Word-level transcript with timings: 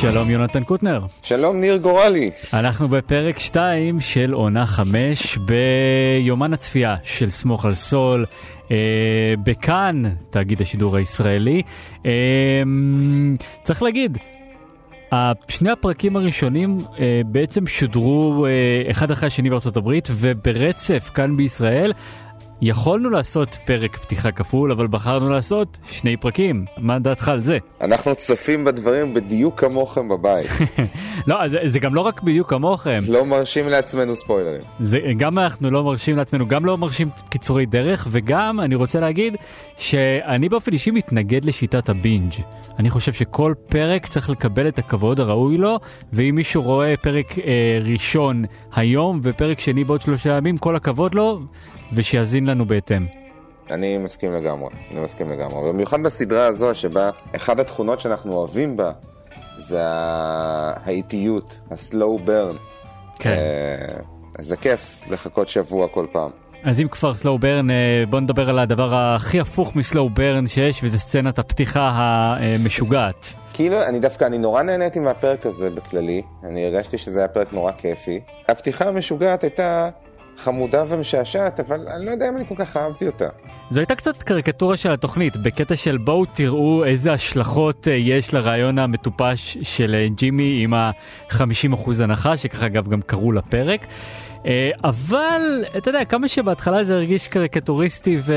שלום 0.00 0.30
יונתן 0.30 0.64
קוטנר. 0.64 1.00
שלום 1.22 1.60
ניר 1.60 1.76
גורלי. 1.76 2.30
אנחנו 2.52 2.88
בפרק 2.88 3.38
2 3.38 4.00
של 4.00 4.32
עונה 4.32 4.66
5 4.66 5.38
ביומן 5.38 6.52
הצפייה 6.52 6.96
של 7.02 7.30
סמוך 7.30 7.64
על 7.64 7.74
סול, 7.74 8.26
אה, 8.70 8.76
בכאן, 9.44 10.02
תאגיד 10.30 10.62
השידור 10.62 10.96
הישראלי. 10.96 11.62
אה, 12.06 12.12
צריך 13.64 13.82
להגיד, 13.82 14.18
שני 15.48 15.70
הפרקים 15.70 16.16
הראשונים 16.16 16.78
אה, 16.98 17.20
בעצם 17.26 17.66
שודרו 17.66 18.46
אה, 18.46 18.50
אחד 18.90 19.10
אחרי 19.10 19.26
השני 19.26 19.50
בארצות 19.50 19.76
הברית 19.76 20.08
וברצף 20.12 21.10
כאן 21.14 21.36
בישראל. 21.36 21.92
יכולנו 22.62 23.10
לעשות 23.10 23.58
פרק 23.64 23.96
פתיחה 23.96 24.32
כפול, 24.32 24.72
אבל 24.72 24.86
בחרנו 24.86 25.30
לעשות 25.30 25.78
שני 25.90 26.16
פרקים. 26.16 26.64
מה 26.76 26.98
דעתך 26.98 27.28
על 27.28 27.40
זה? 27.40 27.58
אנחנו 27.80 28.14
צופים 28.14 28.64
בדברים 28.64 29.14
בדיוק 29.14 29.60
כמוכם 29.60 30.08
בבית. 30.08 30.50
לא, 31.26 31.48
זה, 31.48 31.58
זה 31.64 31.78
גם 31.78 31.94
לא 31.94 32.00
רק 32.00 32.22
בדיוק 32.22 32.50
כמוכם. 32.50 32.98
לא 33.08 33.24
מרשים 33.26 33.68
לעצמנו 33.68 34.16
ספוילרים. 34.16 34.60
זה, 34.80 34.98
גם 35.16 35.38
אנחנו 35.38 35.70
לא 35.70 35.84
מרשים 35.84 36.16
לעצמנו, 36.16 36.48
גם 36.48 36.64
לא 36.64 36.78
מרשים 36.78 37.08
קיצורי 37.28 37.66
דרך, 37.66 38.06
וגם 38.10 38.60
אני 38.60 38.74
רוצה 38.74 39.00
להגיד 39.00 39.36
שאני 39.76 40.48
באופן 40.48 40.72
אישי 40.72 40.90
מתנגד 40.90 41.44
לשיטת 41.44 41.88
הבינג'. 41.88 42.32
אני 42.78 42.90
חושב 42.90 43.12
שכל 43.12 43.54
פרק 43.68 44.06
צריך 44.06 44.30
לקבל 44.30 44.68
את 44.68 44.78
הכבוד 44.78 45.20
הראוי 45.20 45.56
לו, 45.56 45.78
ואם 46.12 46.34
מישהו 46.34 46.62
רואה 46.62 46.96
פרק 46.96 47.38
אה, 47.38 47.78
ראשון 47.92 48.44
היום 48.74 49.20
ופרק 49.22 49.60
שני 49.60 49.84
בעוד 49.84 50.00
שלושה 50.00 50.36
ימים, 50.36 50.56
כל 50.56 50.76
הכבוד 50.76 51.14
לו, 51.14 51.40
ושיאזין 51.92 52.47
לנו 52.48 52.66
בהתאם. 52.66 53.06
אני 53.70 53.98
מסכים 53.98 54.34
לגמרי, 54.34 54.68
אני 54.90 55.00
מסכים 55.00 55.30
לגמרי. 55.30 55.72
במיוחד 55.72 56.02
בסדרה 56.02 56.46
הזו, 56.46 56.74
שבה 56.74 57.10
אחת 57.36 57.60
התכונות 57.60 58.00
שאנחנו 58.00 58.32
אוהבים 58.32 58.76
בה, 58.76 58.90
זה 59.58 59.80
האיטיות, 59.84 61.58
ה-slow 61.70 62.28
burn. 62.28 62.56
כן. 63.18 63.30
אה, 63.30 64.02
זה 64.38 64.56
כיף 64.56 65.04
לחכות 65.10 65.48
שבוע 65.48 65.88
כל 65.88 66.06
פעם. 66.12 66.30
אז 66.64 66.80
אם 66.80 66.88
כבר 66.88 67.14
סלואו 67.14 67.38
ברן, 67.38 67.66
בוא 68.10 68.20
נדבר 68.20 68.50
על 68.50 68.58
הדבר 68.58 68.94
הכי 68.94 69.40
הפוך 69.40 69.76
מסלואו 69.76 70.10
ברן 70.10 70.46
שיש, 70.46 70.80
וזה 70.84 70.98
סצנת 70.98 71.38
הפתיחה 71.38 71.90
המשוגעת. 72.40 73.34
כאילו, 73.54 73.82
אני 73.82 73.98
דווקא, 73.98 74.24
אני 74.24 74.38
נורא 74.38 74.62
נהניתי 74.62 74.98
מהפרק 74.98 75.46
הזה 75.46 75.70
בכללי, 75.70 76.22
אני 76.44 76.66
הרגשתי 76.66 76.98
שזה 76.98 77.18
היה 77.18 77.28
פרק 77.28 77.52
נורא 77.52 77.72
כיפי. 77.72 78.20
הפתיחה 78.48 78.88
המשוגעת 78.88 79.42
הייתה 79.42 79.88
חמודה 80.38 80.84
ומשעשעת, 80.88 81.60
אבל 81.60 81.88
אני 81.88 82.06
לא 82.06 82.10
יודע 82.10 82.28
אם 82.28 82.36
אני 82.36 82.46
כל 82.46 82.54
כך 82.58 82.76
אהבתי 82.76 83.06
אותה. 83.06 83.28
זו 83.70 83.80
הייתה 83.80 83.94
קצת 83.94 84.22
קריקטורה 84.22 84.76
של 84.76 84.92
התוכנית, 84.92 85.36
בקטע 85.36 85.76
של 85.76 85.96
בואו 85.96 86.24
תראו 86.24 86.84
איזה 86.84 87.12
השלכות 87.12 87.88
אה, 87.88 87.92
יש 87.92 88.34
לרעיון 88.34 88.78
המטופש 88.78 89.58
של 89.62 89.94
אה, 89.94 90.08
ג'ימי 90.08 90.60
עם 90.64 90.74
ה-50% 90.74 92.02
הנחה, 92.02 92.36
שככה 92.36 92.66
אגב 92.66 92.88
גם 92.88 93.02
קראו 93.02 93.32
לפרק. 93.32 93.86
אה, 94.46 94.70
אבל 94.84 95.64
אתה 95.76 95.90
יודע, 95.90 96.04
כמה 96.04 96.28
שבהתחלה 96.28 96.84
זה 96.84 96.94
הרגיש 96.94 97.28
קריקטוריסטי 97.28 98.16
ו... 98.20 98.34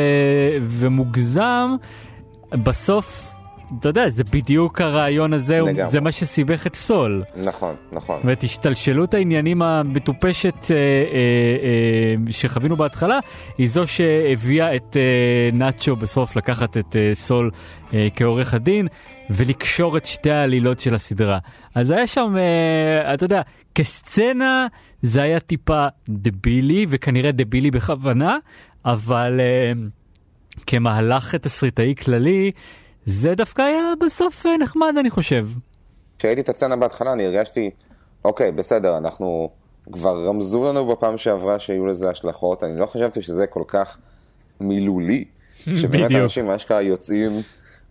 ומוגזם, 0.62 1.76
בסוף 2.52 3.34
אתה 3.80 3.90
יודע, 3.90 4.10
זה 4.10 4.24
בדיוק 4.24 4.82
הרעיון 4.82 5.34
הזה, 5.34 5.62
לגמרי. 5.62 5.90
זה 5.90 6.02
מה 6.02 6.12
שסיבך 6.12 6.68
את 6.68 6.76
סול. 6.76 7.24
נכון, 7.36 7.76
נכון. 7.92 8.20
אומרת, 8.24 8.44
השתלשלות 8.44 9.14
העניינים 9.14 9.62
המטופשת 9.62 10.72
אה, 10.72 10.76
אה, 10.76 10.82
אה, 11.64 12.32
שחווינו 12.32 12.76
בהתחלה, 12.76 13.20
היא 13.58 13.68
זו 13.68 13.88
שהביאה 13.88 14.76
את 14.76 14.98
אה, 14.98 15.50
נאצ'ו 15.54 15.96
בסוף 15.96 16.36
לקחת 16.36 16.78
את 16.78 16.96
אה, 16.96 17.12
סול 17.14 17.52
אה, 17.94 18.08
כעורך 18.16 18.54
הדין, 18.54 18.88
ולקשור 19.30 19.98
את 19.98 20.06
שתי 20.06 20.32
העלילות 20.32 20.80
של 20.80 20.96
הסדרה. 20.96 21.40
אז 21.76 21.92
היה 21.92 22.08
שם, 22.08 22.36
אה, 22.38 23.14
אתה 23.14 23.24
יודע, 23.24 23.42
כסצנה 23.76 24.68
זה 25.02 25.22
היה 25.22 25.40
טיפה 25.40 25.88
דבילי, 26.10 26.86
וכנראה 26.90 27.32
דבילי 27.32 27.72
בכוונה, 27.72 28.38
אבל 28.86 29.40
אה, 29.40 29.72
כמהלך 30.68 31.36
תסריטאי 31.36 31.96
כללי, 31.96 32.52
זה 33.06 33.36
דווקא 33.36 33.62
היה 33.62 33.94
בסוף 34.06 34.46
אה, 34.46 34.58
נחמד, 34.58 34.94
אני 35.00 35.10
חושב. 35.10 35.48
כשהייתי 36.20 36.42
את 36.42 36.50
הצצנה 36.50 36.76
בהתחלה, 36.76 37.14
אני 37.14 37.26
הרגשתי, 37.26 37.70
אוקיי, 38.26 38.52
בסדר, 38.52 38.98
אנחנו 38.98 39.50
כבר 39.92 40.28
רמזו 40.28 40.64
לנו 40.70 40.88
בפעם 40.88 41.18
שעברה 41.18 41.60
שיהיו 41.60 41.86
לזה 41.86 42.10
השלכות, 42.10 42.64
אני 42.64 42.80
לא 42.80 42.86
חשבתי 42.86 43.22
שזה 43.22 43.48
כל 43.48 43.64
כך 43.68 43.98
מילולי. 44.60 45.26
שבאמת 45.82 46.12
אנשים 46.12 46.50
אשכרה 46.50 46.82
יוצאים 46.82 47.32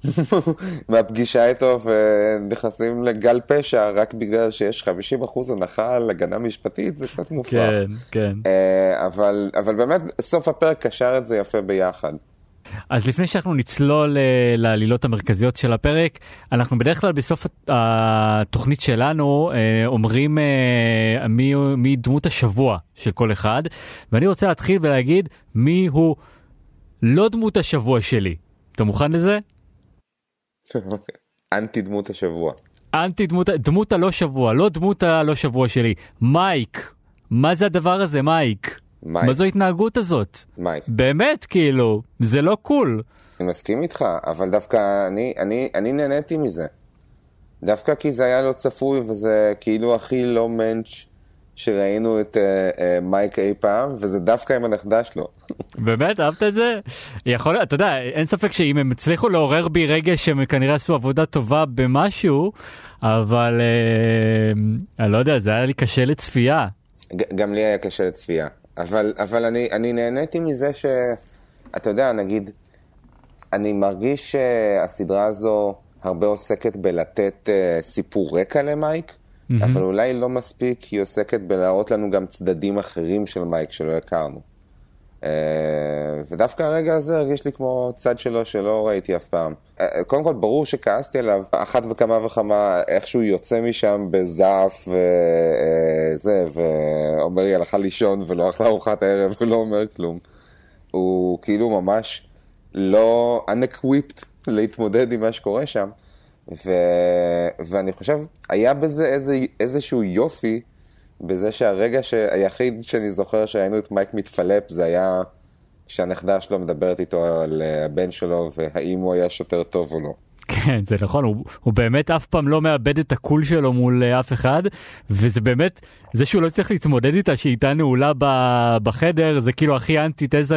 מהפגישה 0.89 1.47
איתו 1.47 1.81
ונכנסים 1.85 3.05
לגל 3.05 3.41
פשע 3.47 3.91
רק 3.91 4.15
בגלל 4.15 4.51
שיש 4.51 4.89
50% 5.23 5.53
הנחה 5.53 5.97
על 5.97 6.11
הגנה 6.11 6.39
משפטית, 6.39 6.99
זה 6.99 7.09
קצת 7.09 7.31
מופרך. 7.31 7.71
כן, 7.71 7.93
כן. 8.11 8.33
אה, 8.47 9.07
אבל, 9.07 9.51
אבל 9.55 9.75
באמת, 9.75 10.01
סוף 10.21 10.49
הפרק 10.49 10.87
קשר 10.87 11.15
את 11.19 11.27
זה 11.27 11.37
יפה 11.37 11.61
ביחד. 11.61 12.13
אז 12.89 13.09
לפני 13.09 13.27
שאנחנו 13.27 13.55
נצלול 13.55 14.19
אה, 14.19 14.55
לעלילות 14.57 15.05
המרכזיות 15.05 15.57
של 15.57 15.73
הפרק, 15.73 16.19
אנחנו 16.53 16.79
בדרך 16.79 17.01
כלל 17.01 17.13
בסוף 17.13 17.47
התוכנית 17.69 18.81
שלנו 18.81 19.51
אה, 19.55 19.87
אומרים 19.87 20.39
אה, 20.39 21.29
מי, 21.29 21.55
מי 21.55 21.97
דמות 21.97 22.27
השבוע 22.27 22.79
של 22.95 23.11
כל 23.11 23.33
אחד, 23.33 23.63
ואני 24.13 24.27
רוצה 24.27 24.47
להתחיל 24.47 24.79
ולהגיד 24.83 25.29
מי 25.55 25.87
הוא 25.87 26.17
לא 27.03 27.29
דמות 27.29 27.57
השבוע 27.57 28.01
שלי. 28.01 28.37
אתה 28.73 28.85
מוכן 28.85 29.13
לזה? 29.13 29.39
אנטי 31.53 31.83
דמות 31.83 32.11
השבוע. 32.11 32.53
אנטי 32.95 33.27
דמות, 33.27 33.51
דמות 33.51 33.93
הלא 33.93 34.11
שבוע, 34.11 34.53
לא 34.53 34.69
דמות 34.69 35.03
הלא 35.03 35.35
שבוע 35.35 35.69
שלי. 35.69 35.95
מייק. 36.21 36.93
מה 37.31 37.55
זה 37.55 37.67
הדבר 37.67 38.01
הזה, 38.01 38.23
מייק? 38.23 38.80
מה 39.03 39.33
זו 39.33 39.45
ההתנהגות 39.45 39.97
הזאת? 39.97 40.39
מייק. 40.59 40.85
באמת, 40.89 41.45
כאילו, 41.45 42.03
זה 42.19 42.43
לא 42.43 42.57
קול. 42.63 43.03
אני 43.41 43.49
מסכים 43.49 43.83
איתך, 43.83 44.05
אבל 44.27 44.51
דווקא 44.51 45.07
אני, 45.07 45.35
אני, 45.39 45.69
אני 45.75 45.93
נהניתי 45.93 46.37
מזה. 46.37 46.67
דווקא 47.63 47.95
כי 47.95 48.13
זה 48.13 48.25
היה 48.25 48.43
לא 48.43 48.53
צפוי, 48.53 49.01
וזה 49.01 49.53
כאילו 49.61 49.95
הכי 49.95 50.27
לא 50.27 50.49
מענץ' 50.49 51.07
שראינו 51.57 52.21
את 52.21 52.37
uh, 52.37 52.77
uh, 52.77 52.81
מייק 53.03 53.39
אי 53.39 53.55
פעם, 53.61 53.95
וזה 53.99 54.19
דווקא 54.19 54.53
עם 54.53 54.65
הנכדה 54.65 55.05
שלו. 55.05 55.29
באמת? 55.87 56.21
אהבת 56.21 56.43
את 56.43 56.55
זה? 56.55 56.81
יכול 57.27 57.53
להיות, 57.53 57.67
אתה 57.67 57.75
יודע, 57.75 57.99
אין 57.99 58.27
ספק 58.27 58.53
שאם 58.53 58.79
הם 58.79 58.91
הצליחו 58.91 59.29
לעורר 59.29 59.69
בי 59.69 59.87
רגע 59.87 60.17
שהם 60.17 60.45
כנראה 60.47 60.75
עשו 60.75 60.95
עבודה 60.95 61.27
טובה 61.27 61.65
במשהו, 61.75 62.53
אבל 63.03 63.61
uh, 63.61 64.59
אני 64.99 65.13
לא 65.13 65.19
יודע, 65.19 65.39
זה 65.39 65.51
היה 65.51 65.65
לי 65.65 65.75
קשה 65.75 66.05
לצפייה. 66.05 66.67
גם 67.35 67.55
לי 67.55 67.61
היה 67.61 67.79
קשה 67.79 68.05
לצפייה. 68.05 68.49
אבל, 68.79 69.15
אבל 69.17 69.45
אני, 69.45 69.69
אני 69.73 69.93
נהניתי 69.93 70.41
מזה 70.41 70.73
שאתה 70.73 71.91
יודע, 71.91 72.13
נגיד, 72.13 72.51
אני 73.53 73.73
מרגיש 73.73 74.33
שהסדרה 74.33 75.25
הזו 75.25 75.75
הרבה 76.03 76.27
עוסקת 76.27 76.77
בלתת 76.77 77.35
uh, 77.49 77.83
סיפור 77.83 78.41
רקע 78.41 78.63
למייק, 78.63 79.13
mm-hmm. 79.13 79.65
אבל 79.65 79.83
אולי 79.83 80.13
לא 80.13 80.29
מספיק, 80.29 80.83
היא 80.83 81.03
עוסקת 81.03 81.41
בלהראות 81.41 81.91
לנו 81.91 82.11
גם 82.11 82.27
צדדים 82.27 82.79
אחרים 82.79 83.27
של 83.27 83.45
מייק 83.45 83.73
שלא 83.73 83.93
הכרנו. 83.93 84.50
Uh, 85.21 85.25
ודווקא 86.31 86.63
הרגע 86.63 86.95
הזה 86.95 87.19
הרגיש 87.19 87.45
לי 87.45 87.53
כמו 87.53 87.93
צד 87.97 88.19
שלו 88.19 88.45
שלא 88.45 88.89
ראיתי 88.89 89.17
אף 89.17 89.25
פעם. 89.25 89.55
Uh, 89.79 89.83
קודם 90.07 90.25
כל, 90.25 90.33
ברור 90.33 90.67
שכעסתי 90.67 91.19
עליו 91.19 91.45
אחת 91.51 91.83
וכמה 91.91 92.27
וכמה, 92.27 92.83
איכשהו 92.89 93.23
יוצא 93.23 93.61
משם 93.61 94.09
בזעף 94.11 94.89
וזה, 94.89 96.47
uh, 96.47 96.59
ואומר 96.59 97.43
לי 97.43 97.55
הלכה 97.55 97.79
לישון 97.79 98.25
ולא 98.27 98.49
אכלה 98.49 98.67
ארוחת 98.67 99.03
הערב 99.03 99.33
ולא 99.41 99.57
אומר 99.57 99.87
כלום. 99.97 100.19
הוא 100.91 101.39
כאילו 101.43 101.81
ממש 101.81 102.29
לא 102.75 103.47
unequipped 103.51 104.25
להתמודד 104.47 105.13
עם 105.13 105.21
מה 105.21 105.33
שקורה 105.33 105.67
שם. 105.67 105.91
ו... 106.67 106.71
ואני 107.59 107.93
חושב, 107.93 108.21
היה 108.49 108.75
בזה 108.75 109.07
איזה, 109.07 109.39
איזשהו 109.61 110.03
יופי 110.03 110.61
בזה 111.21 111.53
שהרגע 111.53 112.01
היחיד 112.31 112.85
שאני 112.85 113.11
זוכר 113.11 113.47
שהיינו 113.47 113.79
את 113.79 113.91
מייק 113.91 114.15
מתפלפ 114.15 114.69
זה 114.69 114.85
היה 114.85 115.23
כשהנכדה 115.87 116.41
שלו 116.41 116.59
מדברת 116.59 117.01
איתו 117.01 117.25
על 117.25 117.63
הבן 117.63 118.11
שלו 118.11 118.51
והאם 118.55 118.99
הוא 118.99 119.15
היה 119.15 119.31
שוטר 119.31 119.63
טוב 119.63 119.93
או 119.93 120.01
לא. 120.01 120.15
כן, 120.51 120.81
זה 120.87 120.97
נכון, 121.03 121.25
הוא, 121.25 121.45
הוא 121.61 121.73
באמת 121.75 122.11
אף 122.11 122.27
פעם 122.27 122.49
לא 122.49 122.61
מאבד 122.63 122.99
את 122.99 123.13
הקול 123.13 123.45
שלו 123.45 123.73
מול 123.73 124.03
אה, 124.03 124.21
אף 124.21 124.33
אחד, 124.33 124.63
וזה 125.11 125.41
באמת, 125.41 125.81
זה 126.13 126.25
שהוא 126.25 126.43
לא 126.43 126.49
צריך 126.49 126.71
להתמודד 126.71 127.15
איתה 127.15 127.37
שהיא 127.37 127.51
הייתה 127.51 127.75
נעולה 127.75 128.13
ב, 128.19 128.25
בחדר, 128.83 129.39
זה 129.41 129.53
כאילו 129.53 129.77
הכי 129.77 129.99
אנטי-תזה 129.99 130.57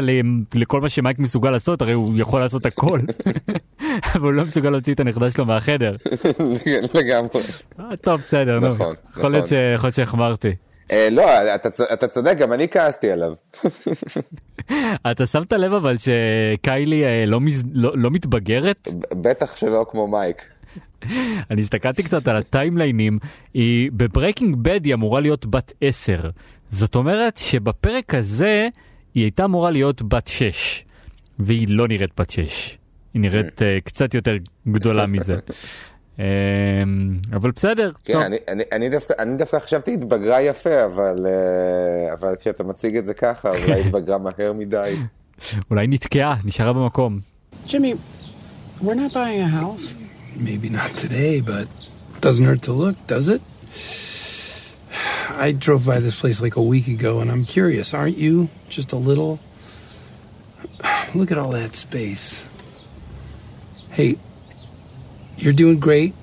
לכל 0.53 0.81
מה 0.81 0.89
שמייק 0.89 1.19
מסוגל 1.19 1.51
לעשות, 1.51 1.81
הרי 1.81 1.91
הוא 1.93 2.11
יכול 2.15 2.39
לעשות 2.41 2.65
הכל, 2.65 2.99
אבל 4.15 4.23
הוא 4.23 4.33
לא 4.33 4.43
מסוגל 4.45 4.69
להוציא 4.69 4.93
את 4.93 4.99
הנכדה 4.99 5.31
שלו 5.31 5.45
מהחדר. 5.45 5.95
לגמרי. 6.99 7.41
אה, 7.79 7.95
טוב, 8.01 8.21
בסדר, 8.21 8.59
נו, 8.59 8.67
נכון, 8.67 8.93
יכול 9.17 9.31
להיות 9.31 9.45
נכון. 9.45 9.57
ש- 9.57 9.75
יכול 9.75 9.87
להיות 9.87 9.95
שהחמרתי. 9.95 10.51
אה, 10.91 11.07
לא, 11.11 11.55
אתה 11.93 12.07
צודק, 12.07 12.35
גם 12.39 12.53
אני 12.53 12.69
כעסתי 12.69 13.11
עליו. 13.11 13.33
אתה 15.11 15.25
שמת 15.25 15.53
לב 15.53 15.73
אבל 15.73 15.95
שקיילי 15.97 17.03
אה, 17.03 17.25
לא. 17.25 17.39
לא, 17.73 17.97
לא 17.97 18.11
מתבגרת? 18.11 18.87
בטח 19.13 19.55
שלא 19.55 19.85
כמו 19.91 20.07
מייק. 20.07 20.45
אני 21.51 21.61
הסתכלתי 21.61 22.03
קצת 22.03 22.27
על 22.27 22.35
הטיימליינים, 22.35 23.19
היא 23.53 23.91
ב 23.93 24.00
Breaking 24.00 24.55
Bad 24.61 24.85
היא 24.85 24.93
אמורה 24.93 25.21
להיות 25.21 25.45
בת 25.45 25.73
10. 25.81 26.19
זאת 26.69 26.95
אומרת 26.95 27.37
שבפרק 27.37 28.15
הזה 28.15 28.67
היא 29.15 29.23
הייתה 29.23 29.45
אמורה 29.45 29.71
להיות 29.71 30.01
בת 30.01 30.27
6, 30.27 30.85
והיא 31.39 31.67
לא 31.69 31.87
נראית 31.87 32.11
בת 32.19 32.29
6. 32.29 32.77
היא 33.13 33.21
נראית 33.21 33.61
uh, 33.61 33.65
קצת 33.87 34.13
יותר 34.13 34.35
גדולה 34.67 35.05
מזה. 35.05 35.33
um, 36.16 36.20
אבל 37.32 37.50
בסדר, 37.50 37.90
כן, 38.04 38.12
טוב. 38.12 38.22
אני, 38.22 38.36
אני, 38.48 38.62
אני, 38.72 38.88
דווקא, 38.88 39.14
אני 39.18 39.36
דווקא 39.36 39.58
חשבתי 39.58 39.94
התבגרה 39.94 40.42
יפה, 40.42 40.84
אבל, 40.84 41.26
אה, 41.26 42.12
אבל 42.12 42.36
כשאתה 42.40 42.64
מציג 42.64 42.96
את 42.96 43.04
זה 43.04 43.14
ככה, 43.14 43.50
אולי 43.50 43.80
התבגרה 43.80 44.18
מהר 44.18 44.52
מדי. 44.52 44.96
אולי 45.70 45.86
נתקעה, 45.86 46.36
נשארה 46.44 46.72
במקום. 46.72 47.20
Jimmy, 47.66 47.94
we're 48.82 48.94
not 48.94 49.12
buying 49.12 49.40
a 49.40 49.48
house. 49.48 49.94
Maybe 50.36 50.68
not 50.70 50.90
today, 50.96 51.40
but 51.40 51.66
doesn't 52.20 52.44
hurt 52.44 52.62
to 52.62 52.72
look, 52.72 52.96
does 53.06 53.28
it? 53.28 53.42
I 55.38 55.52
drove 55.52 55.84
by 55.86 56.00
this 56.00 56.18
place 56.20 56.40
like 56.40 56.56
a 56.56 56.62
week 56.62 56.88
ago 56.88 57.20
and 57.20 57.30
I'm 57.30 57.44
curious, 57.44 57.94
aren't 57.94 58.18
you? 58.18 58.48
Just 58.68 58.92
a 58.92 58.96
little. 58.96 59.38
Look 61.14 61.30
at 61.30 61.38
all 61.38 61.52
that 61.60 61.74
space. 61.74 62.42
Hey, 63.90 64.16
you're 65.36 65.52
doing 65.64 65.78
great. 65.78 66.14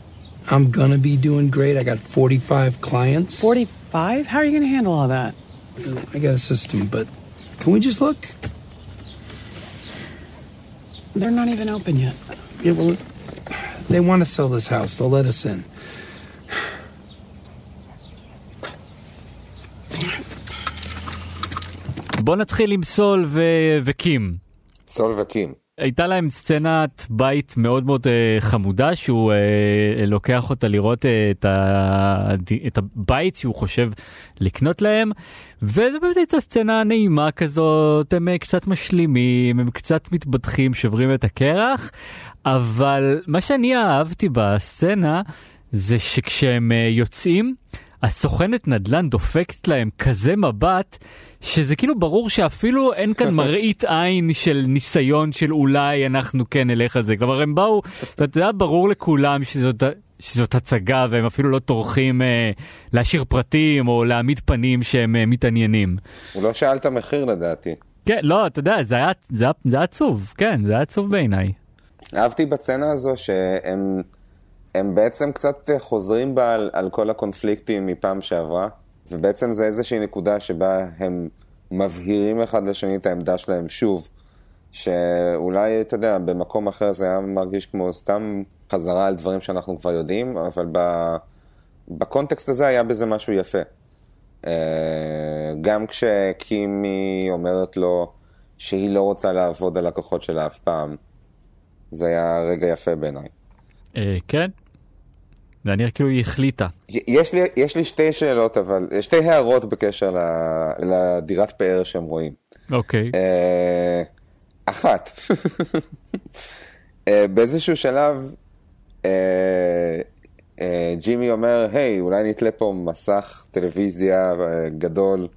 I'm 0.51 0.69
gonna 0.71 0.97
be 0.99 1.17
doing 1.17 1.49
great. 1.49 1.75
I 1.77 1.83
got 1.83 1.99
45 1.99 2.81
clients. 2.81 3.39
45? 3.41 4.27
How 4.27 4.37
are 4.39 4.45
you 4.45 4.51
going 4.51 4.61
to 4.61 4.67
handle 4.67 4.93
all 4.93 5.07
that? 5.07 5.33
I 6.13 6.19
got 6.19 6.33
a 6.35 6.37
system, 6.37 6.85
but 6.87 7.07
can 7.59 7.73
we 7.73 7.79
just 7.79 7.99
look? 7.99 8.17
They're 11.15 11.31
not 11.31 11.47
even 11.47 11.67
open 11.69 11.95
yet. 11.95 12.15
Yeah, 12.61 12.73
well, 12.73 12.95
they 13.89 13.99
want 13.99 14.21
to 14.21 14.25
sell 14.25 14.49
this 14.49 14.67
house. 14.67 14.97
They'll 14.97 15.09
let 15.09 15.25
us 15.25 15.45
in. 15.45 15.63
בוא 22.23 22.35
נתחיל 22.35 22.71
עם 22.71 22.83
סול 22.83 23.25
ו- 23.27 23.39
וקים. 23.83 24.37
סול 24.87 25.13
וקים. 25.21 25.53
הייתה 25.80 26.06
להם 26.06 26.30
סצנת 26.30 27.06
בית 27.10 27.54
מאוד 27.56 27.86
מאוד 27.86 28.06
uh, 28.06 28.10
חמודה 28.40 28.96
שהוא 28.96 29.32
uh, 29.32 30.06
לוקח 30.06 30.50
אותה 30.50 30.68
לראות 30.68 31.04
uh, 31.04 31.08
את, 31.30 31.44
ה... 31.44 32.34
את 32.66 32.78
הבית 32.78 33.36
שהוא 33.36 33.54
חושב 33.54 33.90
לקנות 34.40 34.82
להם 34.82 35.10
וזה 35.62 35.98
באמת 36.02 36.16
הייתה 36.16 36.40
סצנה 36.40 36.84
נעימה 36.84 37.30
כזאת 37.30 38.12
הם 38.12 38.38
קצת 38.38 38.66
משלימים 38.66 39.60
הם 39.60 39.70
קצת 39.70 40.12
מתבדחים 40.12 40.74
שוברים 40.74 41.14
את 41.14 41.24
הקרח 41.24 41.90
אבל 42.46 43.20
מה 43.26 43.40
שאני 43.40 43.76
אהבתי 43.76 44.28
בסצנה 44.28 45.22
זה 45.72 45.98
שכשהם 45.98 46.72
יוצאים 46.90 47.54
הסוכנת 48.02 48.68
נדל"ן 48.68 49.08
דופקת 49.10 49.68
להם 49.68 49.90
כזה 49.98 50.36
מבט 50.36 50.98
שזה 51.40 51.76
כאילו 51.76 51.98
ברור 51.98 52.30
שאפילו 52.30 52.92
אין 52.92 53.14
כאן 53.14 53.34
מראית 53.40 53.84
עין 53.84 54.32
של 54.32 54.64
ניסיון 54.68 55.32
של 55.32 55.52
אולי 55.52 56.06
אנחנו 56.06 56.44
כן 56.50 56.70
נלך 56.70 56.96
על 56.96 57.04
זה 57.04 57.16
כלומר 57.16 57.42
הם 57.42 57.54
באו 57.54 57.82
זה 58.34 58.40
היה 58.42 58.52
ברור 58.52 58.88
לכולם 58.88 59.44
שזאת 59.44 59.82
שזאת 60.20 60.54
הצגה 60.54 61.06
והם 61.10 61.26
אפילו 61.26 61.50
לא 61.50 61.58
טורחים 61.58 62.22
אה, 62.22 62.50
להשאיר 62.92 63.24
פרטים 63.24 63.88
או 63.88 64.04
להעמיד 64.04 64.40
פנים 64.44 64.82
שהם 64.82 65.16
אה, 65.16 65.26
מתעניינים. 65.26 65.96
הוא 66.32 66.42
לא 66.42 66.52
שאל 66.52 66.76
את 66.76 66.86
המחיר 66.86 67.24
לדעתי. 67.24 67.74
כן 68.06 68.18
לא 68.22 68.46
אתה 68.46 68.58
יודע 68.58 68.82
זה 68.82 68.94
היה 68.94 69.10
זה 69.28 69.44
היה, 69.44 69.52
זה 69.64 69.76
היה 69.76 69.84
עצוב 69.84 70.32
כן 70.36 70.64
זה 70.64 70.72
היה 70.72 70.80
עצוב 70.80 71.10
בעיניי. 71.10 71.52
אהבתי 72.16 72.46
בצצנה 72.46 72.92
הזו 72.92 73.12
שהם 73.16 74.02
הם 74.74 74.94
בעצם 74.94 75.32
קצת 75.32 75.70
חוזרים 75.78 76.34
בה 76.34 76.54
על, 76.54 76.70
על 76.72 76.90
כל 76.90 77.10
הקונפליקטים 77.10 77.86
מפעם 77.86 78.20
שעברה, 78.20 78.68
ובעצם 79.10 79.52
זה 79.52 79.64
איזושהי 79.64 79.98
נקודה 79.98 80.40
שבה 80.40 80.86
הם 80.98 81.28
מבהירים 81.70 82.40
אחד 82.40 82.68
לשני 82.68 82.96
את 82.96 83.06
העמדה 83.06 83.38
שלהם 83.38 83.68
שוב, 83.68 84.08
שאולי, 84.72 85.80
אתה 85.80 85.94
יודע, 85.94 86.18
במקום 86.18 86.68
אחר 86.68 86.92
זה 86.92 87.04
היה 87.04 87.20
מרגיש 87.20 87.66
כמו 87.66 87.92
סתם 87.92 88.42
חזרה 88.72 89.06
על 89.06 89.14
דברים 89.14 89.40
שאנחנו 89.40 89.80
כבר 89.80 89.92
יודעים, 89.92 90.36
אבל 90.36 90.66
ב, 90.72 90.78
בקונטקסט 91.88 92.48
הזה 92.48 92.66
היה 92.66 92.82
בזה 92.82 93.06
משהו 93.06 93.32
יפה. 93.32 93.58
אה, 94.46 95.52
גם 95.60 95.86
כשקימי 95.86 97.28
אומרת 97.30 97.76
לו 97.76 98.12
שהיא 98.58 98.90
לא 98.90 99.02
רוצה 99.02 99.32
לעבוד 99.32 99.78
על 99.78 99.86
לקוחות 99.86 100.22
שלה 100.22 100.46
אף 100.46 100.58
פעם, 100.58 100.96
זה 101.90 102.06
היה 102.06 102.42
רגע 102.42 102.66
יפה 102.66 102.94
בעיניי. 102.96 103.28
אה, 103.96 104.16
כן. 104.28 104.50
זה 105.64 105.76
נראה 105.76 105.90
כאילו 105.90 106.08
היא 106.08 106.20
החליטה. 106.20 106.66
יש 106.88 107.34
לי, 107.34 107.40
יש 107.56 107.76
לי 107.76 107.84
שתי 107.84 108.12
שאלות, 108.12 108.56
אבל, 108.56 108.86
שתי 109.00 109.16
הערות 109.16 109.64
בקשר 109.64 110.16
לדירת 110.78 111.50
פאר 111.50 111.84
שהם 111.84 112.04
רואים. 112.04 112.32
אוקיי. 112.72 113.10
אה, 113.14 114.02
אחת, 114.66 115.10
אה, 117.08 117.26
באיזשהו 117.28 117.76
שלב 117.76 118.34
אה, 119.04 120.00
אה, 120.60 120.94
ג'ימי 120.98 121.30
אומר, 121.30 121.68
היי, 121.72 122.00
אולי 122.00 122.30
נתלה 122.30 122.50
פה 122.50 122.74
מסך 122.84 123.46
טלוויזיה 123.50 124.34
גדול 124.78 125.28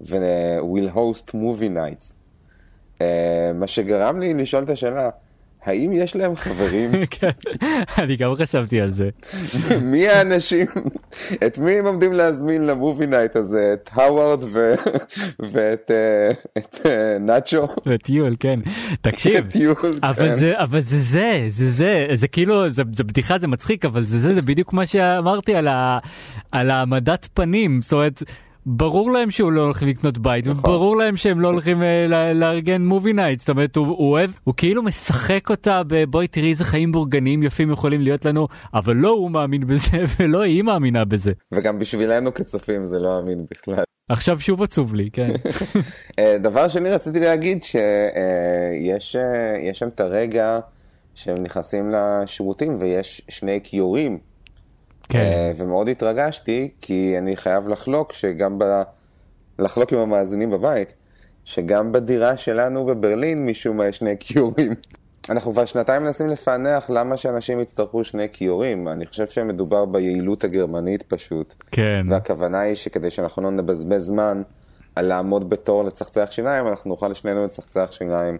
ו-will 0.00 0.96
host 0.96 1.30
movie 1.30 1.76
nights. 1.76 2.14
אה, 3.00 3.50
מה 3.54 3.66
שגרם 3.66 4.20
לי 4.20 4.34
לשאול 4.34 4.64
את 4.64 4.68
השאלה, 4.70 5.10
האם 5.64 5.92
יש 5.92 6.16
להם 6.16 6.36
חברים? 6.36 6.90
כן, 7.20 7.30
אני 7.98 8.16
גם 8.16 8.34
חשבתי 8.34 8.80
על 8.80 8.90
זה. 8.90 9.08
מי 9.92 10.08
האנשים? 10.08 10.66
את 11.46 11.58
מי 11.58 11.72
הם 11.72 11.86
עומדים 11.86 12.12
להזמין 12.12 12.66
ל 12.66 12.73
movie 12.73 13.06
night 13.06 13.36
הזה? 13.36 13.70
את 13.72 13.90
האווארד 13.92 14.44
ו... 14.44 14.74
ואת 15.40 15.90
אה, 15.90 16.30
את, 16.58 16.86
אה, 16.86 17.16
נאצ'ו? 17.20 17.68
וטיול 17.86 18.36
כן. 18.40 18.60
תקשיב. 19.00 19.50
טיול, 19.50 19.74
אבל 20.02 20.28
כן. 20.28 20.34
זה 20.34 20.52
אבל 20.56 20.80
זה 20.80 20.98
זה 20.98 21.44
זה 21.48 21.70
זה 21.70 22.06
זה 22.12 22.28
כאילו 22.28 22.68
זה, 22.68 22.82
זה 22.92 23.04
בדיחה 23.04 23.38
זה 23.38 23.48
מצחיק 23.48 23.84
אבל 23.84 24.04
זה 24.04 24.18
זה 24.18 24.34
זה 24.34 24.42
בדיוק 24.42 24.72
מה 24.72 24.86
שאמרתי 24.86 25.54
על 25.54 25.68
ה, 25.68 25.98
על 26.52 26.70
העמדת 26.70 27.28
פנים 27.34 27.82
זאת 27.82 27.92
אומרת. 27.92 28.22
ברור 28.66 29.10
להם 29.10 29.30
שהוא 29.30 29.52
לא 29.52 29.60
הולכים 29.60 29.88
לקנות 29.88 30.18
בית 30.18 30.46
נכון. 30.46 30.58
וברור 30.58 30.96
להם 30.96 31.16
שהם 31.16 31.40
לא 31.40 31.48
הולכים 31.48 31.82
אה, 31.82 32.06
לארגן 32.34 32.82
movie 32.82 33.12
night 33.12 33.40
זאת 33.40 33.48
אומרת 33.48 33.76
הוא, 33.76 33.86
הוא 33.86 34.10
אוהב 34.10 34.30
הוא 34.44 34.54
כאילו 34.56 34.82
משחק 34.82 35.50
אותה 35.50 35.82
בואי 35.86 36.26
תראי 36.26 36.50
איזה 36.50 36.64
חיים 36.64 36.92
בורגניים 36.92 37.42
יפים 37.42 37.70
יכולים 37.70 38.00
להיות 38.00 38.24
לנו 38.24 38.48
אבל 38.74 38.96
לא 38.96 39.08
הוא 39.08 39.30
מאמין 39.30 39.66
בזה 39.66 39.98
ולא 40.20 40.40
היא 40.40 40.62
מאמינה 40.62 41.04
בזה 41.04 41.32
וגם 41.52 41.78
בשבילנו 41.78 42.34
כצופים 42.34 42.86
זה 42.86 42.98
לא 42.98 43.18
אמין 43.18 43.46
בכלל. 43.50 43.84
עכשיו 44.08 44.40
שוב 44.40 44.62
עצוב 44.62 44.94
לי 44.94 45.10
כן 45.12 45.28
אה, 46.18 46.36
דבר 46.38 46.68
שני 46.68 46.90
רציתי 46.90 47.20
להגיד 47.20 47.62
שיש 47.62 49.16
יש 49.62 49.78
שם 49.78 49.88
את 49.88 50.00
הרגע 50.00 50.58
שהם 51.14 51.42
נכנסים 51.42 51.90
לשירותים 51.90 52.76
ויש 52.78 53.22
שני 53.28 53.60
כיורים. 53.64 54.31
כן 55.08 55.18
אה, 55.18 55.52
ומאוד 55.56 55.88
התרגשתי 55.88 56.70
כי 56.80 57.14
אני 57.18 57.36
חייב 57.36 57.68
לחלוק 57.68 58.12
שגם 58.12 58.58
ב... 58.58 58.82
לחלוק 59.58 59.92
עם 59.92 59.98
המאזינים 59.98 60.50
בבית 60.50 60.92
שגם 61.44 61.92
בדירה 61.92 62.36
שלנו 62.36 62.86
בברלין 62.86 63.46
משום 63.46 63.76
מה 63.76 63.86
יש 63.86 63.98
שני 63.98 64.14
כיורים. 64.20 64.74
אנחנו 65.30 65.52
כבר 65.52 65.64
שנתיים 65.64 66.02
מנסים 66.02 66.28
לפענח 66.28 66.90
למה 66.90 67.16
שאנשים 67.16 67.60
יצטרכו 67.60 68.04
שני 68.04 68.26
כיורים. 68.32 68.88
אני 68.88 69.06
חושב 69.06 69.26
שמדובר 69.26 69.84
ביעילות 69.84 70.44
הגרמנית 70.44 71.02
פשוט. 71.02 71.54
כן 71.70 72.06
והכוונה 72.08 72.60
היא 72.60 72.74
שכדי 72.74 73.10
שאנחנו 73.10 73.42
לא 73.42 73.50
נבזבז 73.50 74.02
זמן 74.02 74.42
על 74.94 75.06
לעמוד 75.06 75.50
בתור 75.50 75.84
לצחצח 75.84 76.28
שיניים, 76.30 76.66
אנחנו 76.66 76.90
נוכל 76.90 77.14
שנינו 77.14 77.44
לצחצח 77.44 77.88
שיניים 77.92 78.38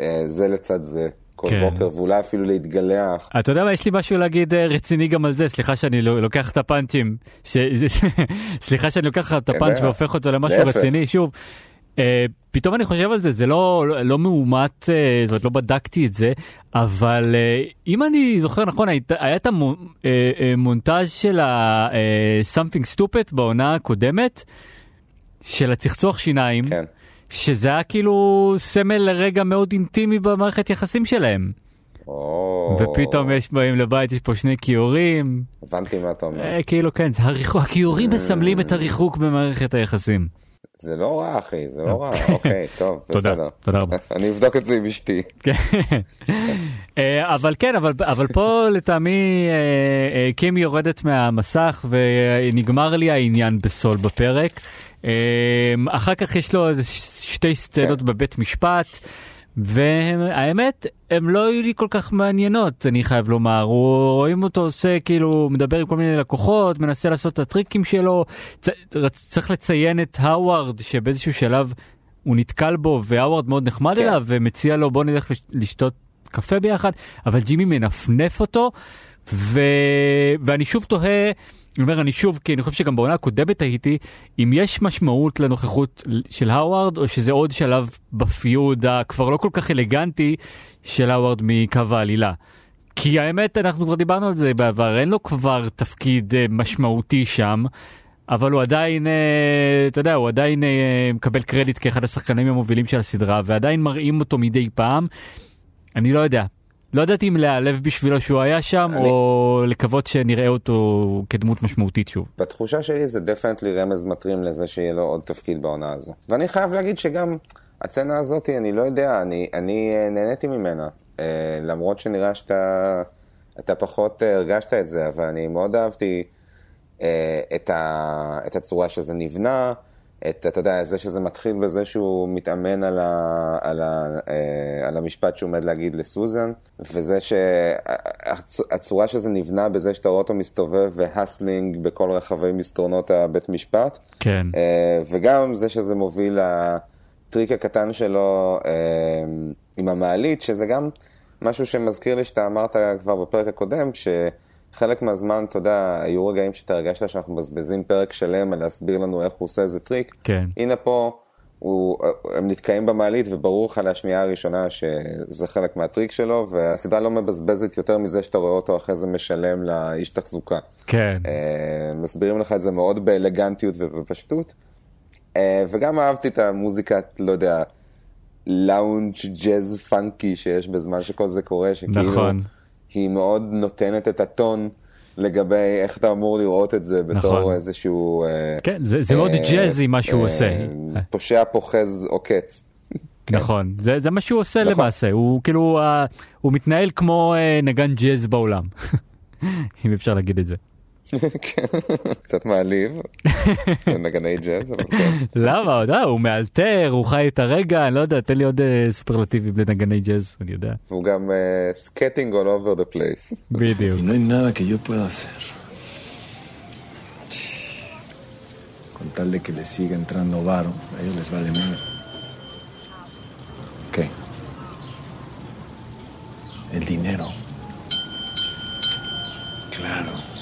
אה, 0.00 0.22
זה 0.26 0.48
לצד 0.48 0.82
זה 0.82 1.08
כל 1.44 1.50
כן. 1.50 1.70
בוקר, 1.70 1.88
ואולי 1.96 2.20
אפילו 2.20 2.44
להתגלח. 2.44 3.28
אתה 3.40 3.52
יודע 3.52 3.64
מה 3.64 3.72
יש 3.72 3.84
לי 3.84 3.90
משהו 3.94 4.18
להגיד 4.18 4.54
אה, 4.54 4.66
רציני 4.66 5.08
גם 5.08 5.24
על 5.24 5.32
זה 5.32 5.48
סליחה 5.48 5.76
שאני 5.76 6.02
לא- 6.02 6.22
לוקח 6.22 6.50
את 6.50 6.56
הפאנצ'ים 6.56 7.16
ש... 7.44 7.56
סליחה 8.66 8.90
שאני 8.90 9.06
לוקח 9.06 9.32
את 9.32 9.48
הפאנץ' 9.48 9.72
בטח. 9.76 9.84
והופך 9.84 10.14
אותו 10.14 10.32
למשהו 10.32 10.58
להפך. 10.64 10.76
רציני 10.76 11.06
שוב. 11.06 11.30
אה, 11.98 12.24
פתאום 12.50 12.74
אני 12.74 12.84
חושב 12.84 13.10
על 13.12 13.18
זה, 13.20 13.32
זה 13.32 13.46
לא, 13.46 13.84
לא 14.04 14.18
מאומת, 14.18 14.90
אה, 14.90 14.94
זאת 15.26 15.30
אומרת 15.30 15.44
לא 15.44 15.50
בדקתי 15.50 16.06
את 16.06 16.14
זה, 16.14 16.32
אבל 16.74 17.34
אה, 17.34 17.62
אם 17.86 18.02
אני 18.02 18.40
זוכר 18.40 18.64
נכון, 18.64 18.88
היית- 18.88 19.12
היה 19.18 19.36
את 19.36 19.46
המונטאז' 19.46 21.10
של 21.10 21.40
ה-something 21.40 22.96
stupid 22.96 23.28
בעונה 23.32 23.74
הקודמת, 23.74 24.44
של 25.40 25.72
הצחצוח 25.72 26.18
שיניים, 26.18 26.64
כן. 26.66 26.84
שזה 27.34 27.68
היה 27.68 27.82
כאילו 27.82 28.54
סמל 28.58 28.98
לרגע 28.98 29.44
מאוד 29.44 29.72
אינטימי 29.72 30.18
במערכת 30.18 30.70
יחסים 30.70 31.04
שלהם. 31.04 31.52
או... 32.08 32.76
ופתאום 32.80 33.30
יש 33.30 33.52
באים 33.52 33.76
לבית, 33.76 34.12
יש 34.12 34.20
פה 34.20 34.34
שני 34.34 34.56
כיורים, 34.56 35.42
הבנתי 35.62 35.98
מה 35.98 36.10
אתה 36.10 36.26
אומר. 36.26 36.40
אה, 36.40 36.62
כאילו 36.62 36.94
כן, 36.94 37.10
הריחוק, 37.18 37.62
הכיורים 37.62 38.10
מסמלים 38.10 38.60
את 38.60 38.72
הריחוק 38.72 39.16
במערכת 39.16 39.74
היחסים. 39.74 40.28
זה 40.78 40.96
לא 40.96 41.20
רע, 41.20 41.38
אחי, 41.38 41.68
זה 41.68 41.82
לא 41.82 42.02
רע. 42.02 42.10
אוקיי, 42.28 42.66
טוב, 42.78 43.02
בסדר. 43.08 43.48
תודה 43.60 43.78
רבה. 43.78 43.96
אני 44.16 44.30
אבדוק 44.30 44.56
את 44.56 44.64
זה 44.64 44.76
עם 44.76 44.86
אשתי. 44.86 45.22
כן. 45.40 45.52
אה, 46.98 47.34
אבל 47.34 47.54
כן, 47.58 47.74
אבל, 48.06 48.26
פה 48.26 48.68
לטעמי 48.72 49.48
אה, 49.48 50.18
אה, 50.18 50.32
קים 50.32 50.56
יורדת 50.56 51.04
מהמסך 51.04 51.84
ונגמר 51.88 52.96
לי 52.96 53.10
העניין 53.10 53.58
בסול 53.62 53.96
בפרק. 53.96 54.60
אה, 55.04 55.10
אחר 55.90 56.14
כך 56.14 56.36
יש 56.36 56.54
לו 56.54 56.68
איזה 56.68 56.84
שתי 57.22 57.54
סצנות 57.54 57.98
כן. 58.00 58.06
בבית 58.06 58.38
משפט. 58.38 58.86
והאמת 59.56 60.86
הם 61.10 61.28
לא 61.28 61.46
היו 61.46 61.62
לי 61.62 61.72
כל 61.76 61.86
כך 61.90 62.12
מעניינות 62.12 62.86
אני 62.86 63.04
חייב 63.04 63.28
לומר 63.28 63.60
הוא 63.62 64.12
רואים 64.14 64.42
אותו 64.42 64.60
עושה 64.60 65.00
כאילו 65.00 65.50
מדבר 65.50 65.78
עם 65.80 65.86
כל 65.86 65.96
מיני 65.96 66.16
לקוחות 66.16 66.78
מנסה 66.78 67.10
לעשות 67.10 67.32
את 67.34 67.38
הטריקים 67.38 67.84
שלו 67.84 68.24
צ, 68.60 68.68
צריך 69.10 69.50
לציין 69.50 70.02
את 70.02 70.16
האווארד 70.20 70.78
שבאיזשהו 70.78 71.34
שלב 71.34 71.72
הוא 72.22 72.36
נתקל 72.36 72.76
בו 72.76 73.00
והאווארד 73.04 73.48
מאוד 73.48 73.66
נחמד 73.68 73.94
כן. 73.94 74.02
אליו 74.02 74.22
ומציע 74.26 74.76
לו 74.76 74.90
בוא 74.90 75.04
נלך 75.04 75.30
לש- 75.30 75.42
לשתות 75.50 75.94
קפה 76.30 76.60
ביחד 76.60 76.90
אבל 77.26 77.40
ג'ימי 77.40 77.64
מנפנף 77.64 78.40
אותו 78.40 78.70
ו... 79.32 79.60
ואני 80.40 80.64
שוב 80.64 80.84
תוהה. 80.84 81.30
אני 81.78 81.82
אומר 81.82 82.00
אני 82.00 82.12
שוב 82.12 82.38
כי 82.44 82.54
אני 82.54 82.62
חושב 82.62 82.76
שגם 82.76 82.96
בעונה 82.96 83.14
הקודמת 83.14 83.62
הייתי 83.62 83.98
אם 84.38 84.52
יש 84.52 84.82
משמעות 84.82 85.40
לנוכחות 85.40 86.02
של 86.30 86.50
האווארד 86.50 86.98
או 86.98 87.08
שזה 87.08 87.32
עוד 87.32 87.50
שלב 87.50 87.90
בפיוד 88.12 88.86
הכבר 88.86 89.30
לא 89.30 89.36
כל 89.36 89.48
כך 89.52 89.70
אלגנטי 89.70 90.36
של 90.82 91.10
האווארד 91.10 91.40
מקו 91.42 91.80
העלילה. 91.90 92.32
כי 92.96 93.18
האמת 93.18 93.58
אנחנו 93.58 93.86
כבר 93.86 93.94
דיברנו 93.94 94.26
על 94.26 94.34
זה 94.34 94.54
בעבר 94.54 94.98
אין 94.98 95.08
לו 95.08 95.22
כבר 95.22 95.68
תפקיד 95.76 96.34
אה, 96.34 96.46
משמעותי 96.48 97.26
שם. 97.26 97.64
אבל 98.28 98.52
הוא 98.52 98.62
עדיין, 98.62 99.06
אה, 99.06 99.12
אתה 99.88 100.00
יודע, 100.00 100.14
הוא 100.14 100.28
עדיין 100.28 100.64
אה, 100.64 101.10
מקבל 101.14 101.42
קרדיט 101.42 101.78
כאחד 101.80 102.04
השחקנים 102.04 102.48
המובילים 102.48 102.86
של 102.86 102.98
הסדרה 102.98 103.40
ועדיין 103.44 103.82
מראים 103.82 104.20
אותו 104.20 104.38
מדי 104.38 104.68
פעם. 104.74 105.06
אני 105.96 106.12
לא 106.12 106.18
יודע. 106.18 106.44
לא 106.94 107.02
ידעתי 107.02 107.28
אם 107.28 107.36
להיעלב 107.36 107.80
בשבילו 107.82 108.20
שהוא 108.20 108.40
היה 108.40 108.62
שם 108.62 108.90
אני- 108.94 109.08
או 109.10 109.62
לקוות 109.68 110.06
שנראה 110.06 110.48
אותו 110.48 110.98
כדמות 111.30 111.62
משמעותית 111.62 112.08
שוב. 112.08 112.26
בתחושה 112.38 112.82
שלי 112.82 113.06
זה 113.06 113.20
דפנטלי 113.20 113.80
רמז 113.80 114.04
מטרים 114.06 114.42
לזה 114.42 114.66
שיהיה 114.66 114.92
לו 114.92 115.02
עוד 115.02 115.20
תפקיד 115.20 115.62
בעונה 115.62 115.92
הזו. 115.92 116.12
ואני 116.28 116.48
חייב 116.48 116.72
להגיד 116.72 116.98
שגם 116.98 117.36
הצצנה 117.82 118.18
הזאת, 118.18 118.48
אני 118.58 118.72
לא 118.72 118.82
יודע, 118.82 119.22
אני, 119.22 119.48
אני 119.54 119.92
אה, 119.96 120.10
נהניתי 120.10 120.46
ממנה. 120.46 120.88
אה, 121.20 121.24
למרות 121.62 121.98
שנראה 121.98 122.34
שאתה 122.34 123.02
אתה 123.58 123.74
פחות 123.74 124.22
אה, 124.22 124.34
הרגשת 124.34 124.74
את 124.74 124.88
זה, 124.88 125.08
אבל 125.08 125.24
אני 125.24 125.46
מאוד 125.46 125.76
אהבתי 125.76 126.22
אה, 127.02 127.40
את, 127.54 127.70
ה, 127.70 128.38
את 128.46 128.56
הצורה 128.56 128.88
שזה 128.88 129.14
נבנה, 129.14 129.72
את, 130.30 130.46
אתה 130.48 130.60
יודע, 130.60 130.84
זה 130.84 130.98
שזה 130.98 131.20
מתחיל 131.20 131.56
בזה 131.56 131.84
שהוא 131.84 132.28
מתאמן 132.28 132.82
על, 132.82 132.98
ה, 132.98 133.58
על, 133.60 133.80
ה, 133.80 134.18
אה, 134.28 134.88
על 134.88 134.96
המשפט 134.96 135.36
שהוא 135.36 135.48
עומד 135.48 135.64
להגיד 135.64 135.94
לסוזן, 135.94 136.52
וזה 136.92 137.18
שהצורה 137.20 139.08
שזה 139.08 139.28
נבנה 139.28 139.68
בזה 139.68 139.94
שאתה 139.94 140.08
רואה 140.08 140.18
אותו 140.18 140.34
מסתובב 140.34 140.92
ו 140.94 141.03
hustling 141.03 141.76
בכל 141.82 142.10
רחבי 142.10 142.52
מסדרונות 142.52 143.10
הבית 143.10 143.48
משפט, 143.48 143.98
כן. 144.20 144.46
אה, 144.54 145.02
וגם 145.10 145.54
זה 145.54 145.68
שזה 145.68 145.94
מוביל 145.94 146.38
לטריק 146.38 147.52
הקטן 147.52 147.92
שלו 147.92 148.58
אה, 148.64 148.70
עם 149.76 149.88
המעלית, 149.88 150.42
שזה 150.42 150.66
גם 150.66 150.88
משהו 151.42 151.66
שמזכיר 151.66 152.14
לי 152.14 152.24
שאתה 152.24 152.46
אמרת 152.46 152.76
כבר 153.00 153.16
בפרק 153.16 153.46
הקודם, 153.48 153.90
שחלק 154.74 155.02
מהזמן, 155.02 155.44
אתה 155.48 155.58
יודע, 155.58 156.00
היו 156.02 156.26
רגעים 156.26 156.52
שאתה 156.52 156.74
הרגשת 156.74 157.08
שאנחנו 157.08 157.34
מבזבזים 157.34 157.84
פרק 157.84 158.12
שלם 158.12 158.52
על 158.52 158.58
להסביר 158.58 158.98
לנו 158.98 159.22
איך 159.22 159.32
הוא 159.38 159.46
עושה 159.46 159.62
איזה 159.62 159.80
טריק. 159.80 160.14
כן. 160.24 160.44
הנה 160.56 160.76
פה, 160.76 161.18
הוא, 161.58 161.98
הם 162.36 162.48
נתקעים 162.48 162.86
במעלית 162.86 163.26
וברור 163.30 163.66
לך 163.66 163.80
לשנייה 163.84 164.22
הראשונה 164.22 164.70
שזה 164.70 165.46
חלק 165.46 165.76
מהטריק 165.76 166.12
שלו, 166.12 166.46
והסדרה 166.50 167.00
לא 167.00 167.10
מבזבזת 167.10 167.76
יותר 167.76 167.98
מזה 167.98 168.22
שאתה 168.22 168.38
רואה 168.38 168.52
אותו 168.52 168.76
אחרי 168.76 168.96
זה 168.96 169.06
משלם 169.06 169.62
לאיש 169.62 170.08
תחזוקה. 170.08 170.58
כן. 170.86 171.18
אה, 171.26 171.94
מסבירים 171.94 172.38
לך 172.38 172.52
את 172.52 172.60
זה 172.60 172.70
מאוד 172.70 173.04
באלגנטיות 173.04 173.74
ובפשטות. 173.78 174.54
אה, 175.36 175.64
וגם 175.68 175.98
אהבתי 175.98 176.28
את 176.28 176.38
המוזיקה, 176.38 177.00
לא 177.18 177.32
יודע, 177.32 177.62
לאונג' 178.46 179.14
ג'אז 179.44 179.78
פאנקי 179.88 180.36
שיש 180.36 180.68
בזמן 180.68 181.02
שכל 181.02 181.28
זה 181.28 181.42
קורה, 181.42 181.74
שכאילו 181.74 182.12
נכון. 182.12 182.42
היא 182.94 183.08
מאוד 183.08 183.42
נותנת 183.50 184.08
את 184.08 184.20
הטון 184.20 184.68
לגבי 185.16 185.80
איך 185.82 185.96
אתה 185.96 186.12
אמור 186.12 186.38
לראות 186.38 186.74
את 186.74 186.84
זה 186.84 187.02
בתור 187.02 187.40
נכון. 187.40 187.52
איזשהו... 187.52 188.24
אה, 188.24 188.58
כן, 188.62 188.84
זה, 188.84 189.02
זה 189.02 189.16
מאוד 189.16 189.30
אה, 189.30 189.38
ג'אזי 189.50 189.86
מה 189.86 190.02
שהוא 190.02 190.20
אה, 190.20 190.24
עושה. 190.24 190.66
פושע 191.10 191.44
פוחז 191.44 192.06
עוקץ. 192.10 192.64
נכון, 193.30 193.74
זה, 193.80 194.00
זה 194.00 194.10
מה 194.10 194.20
שהוא 194.20 194.40
עושה 194.40 194.60
נכון. 194.60 194.72
למעשה, 194.72 195.10
הוא 195.10 195.40
כאילו, 195.44 195.78
אה, 195.78 196.06
הוא 196.40 196.52
מתנהל 196.52 196.90
כמו 196.96 197.34
אה, 197.34 197.60
נגן 197.62 197.94
ג'אז 197.94 198.26
בעולם, 198.26 198.62
אם 199.86 199.92
אפשר 199.92 200.14
להגיד 200.14 200.38
את 200.38 200.46
זה. 200.46 200.54
כן, 201.42 201.62
קצת 202.22 202.44
מעליב, 202.46 202.92
נגני 204.04 204.36
ג'אז, 204.36 204.72
אבל 204.72 204.84
כן. 204.90 205.12
למה? 205.34 205.82
אתה 205.84 205.92
יודע, 205.92 206.02
הוא 206.02 206.20
מאלתר, 206.20 206.88
הוא 206.90 207.04
חי 207.04 207.28
את 207.28 207.38
הרגע, 207.38 207.86
אני 207.86 207.94
לא 207.94 208.00
יודע, 208.00 208.20
תן 208.20 208.34
לי 208.34 208.44
עוד 208.44 208.60
אה, 208.60 208.86
סופרלטיבים 208.90 209.54
לנגני 209.56 210.00
ג'אז, 210.00 210.36
אני 210.40 210.52
יודע. 210.52 210.72
והוא 210.90 211.04
גם 211.04 211.30
scatting 211.72 212.34
all 212.34 212.46
over 212.46 212.80
the 212.80 212.96
place. 212.96 213.36
בדיוק. 213.50 214.00
Y 214.00 214.02
no 214.02 214.12
hay 214.12 214.18
nada 214.18 214.52
que 214.52 214.66
yo 214.66 214.78
pueda 214.78 215.06
hacer. 215.06 215.40
Con 218.96 219.08
tal 219.16 219.30
de 219.30 219.40
que 219.40 219.52
les 219.52 219.68
siga 219.68 219.94
entrando 220.02 220.42
varo, 220.44 220.72
a 220.94 221.02
ellos 221.02 221.16
les 221.20 221.30
vale 221.30 221.50
mal. 221.50 221.76
¿Qué? 223.94 224.06
El 226.76 226.84
dinero. 226.84 227.28
Claro. 229.76 230.33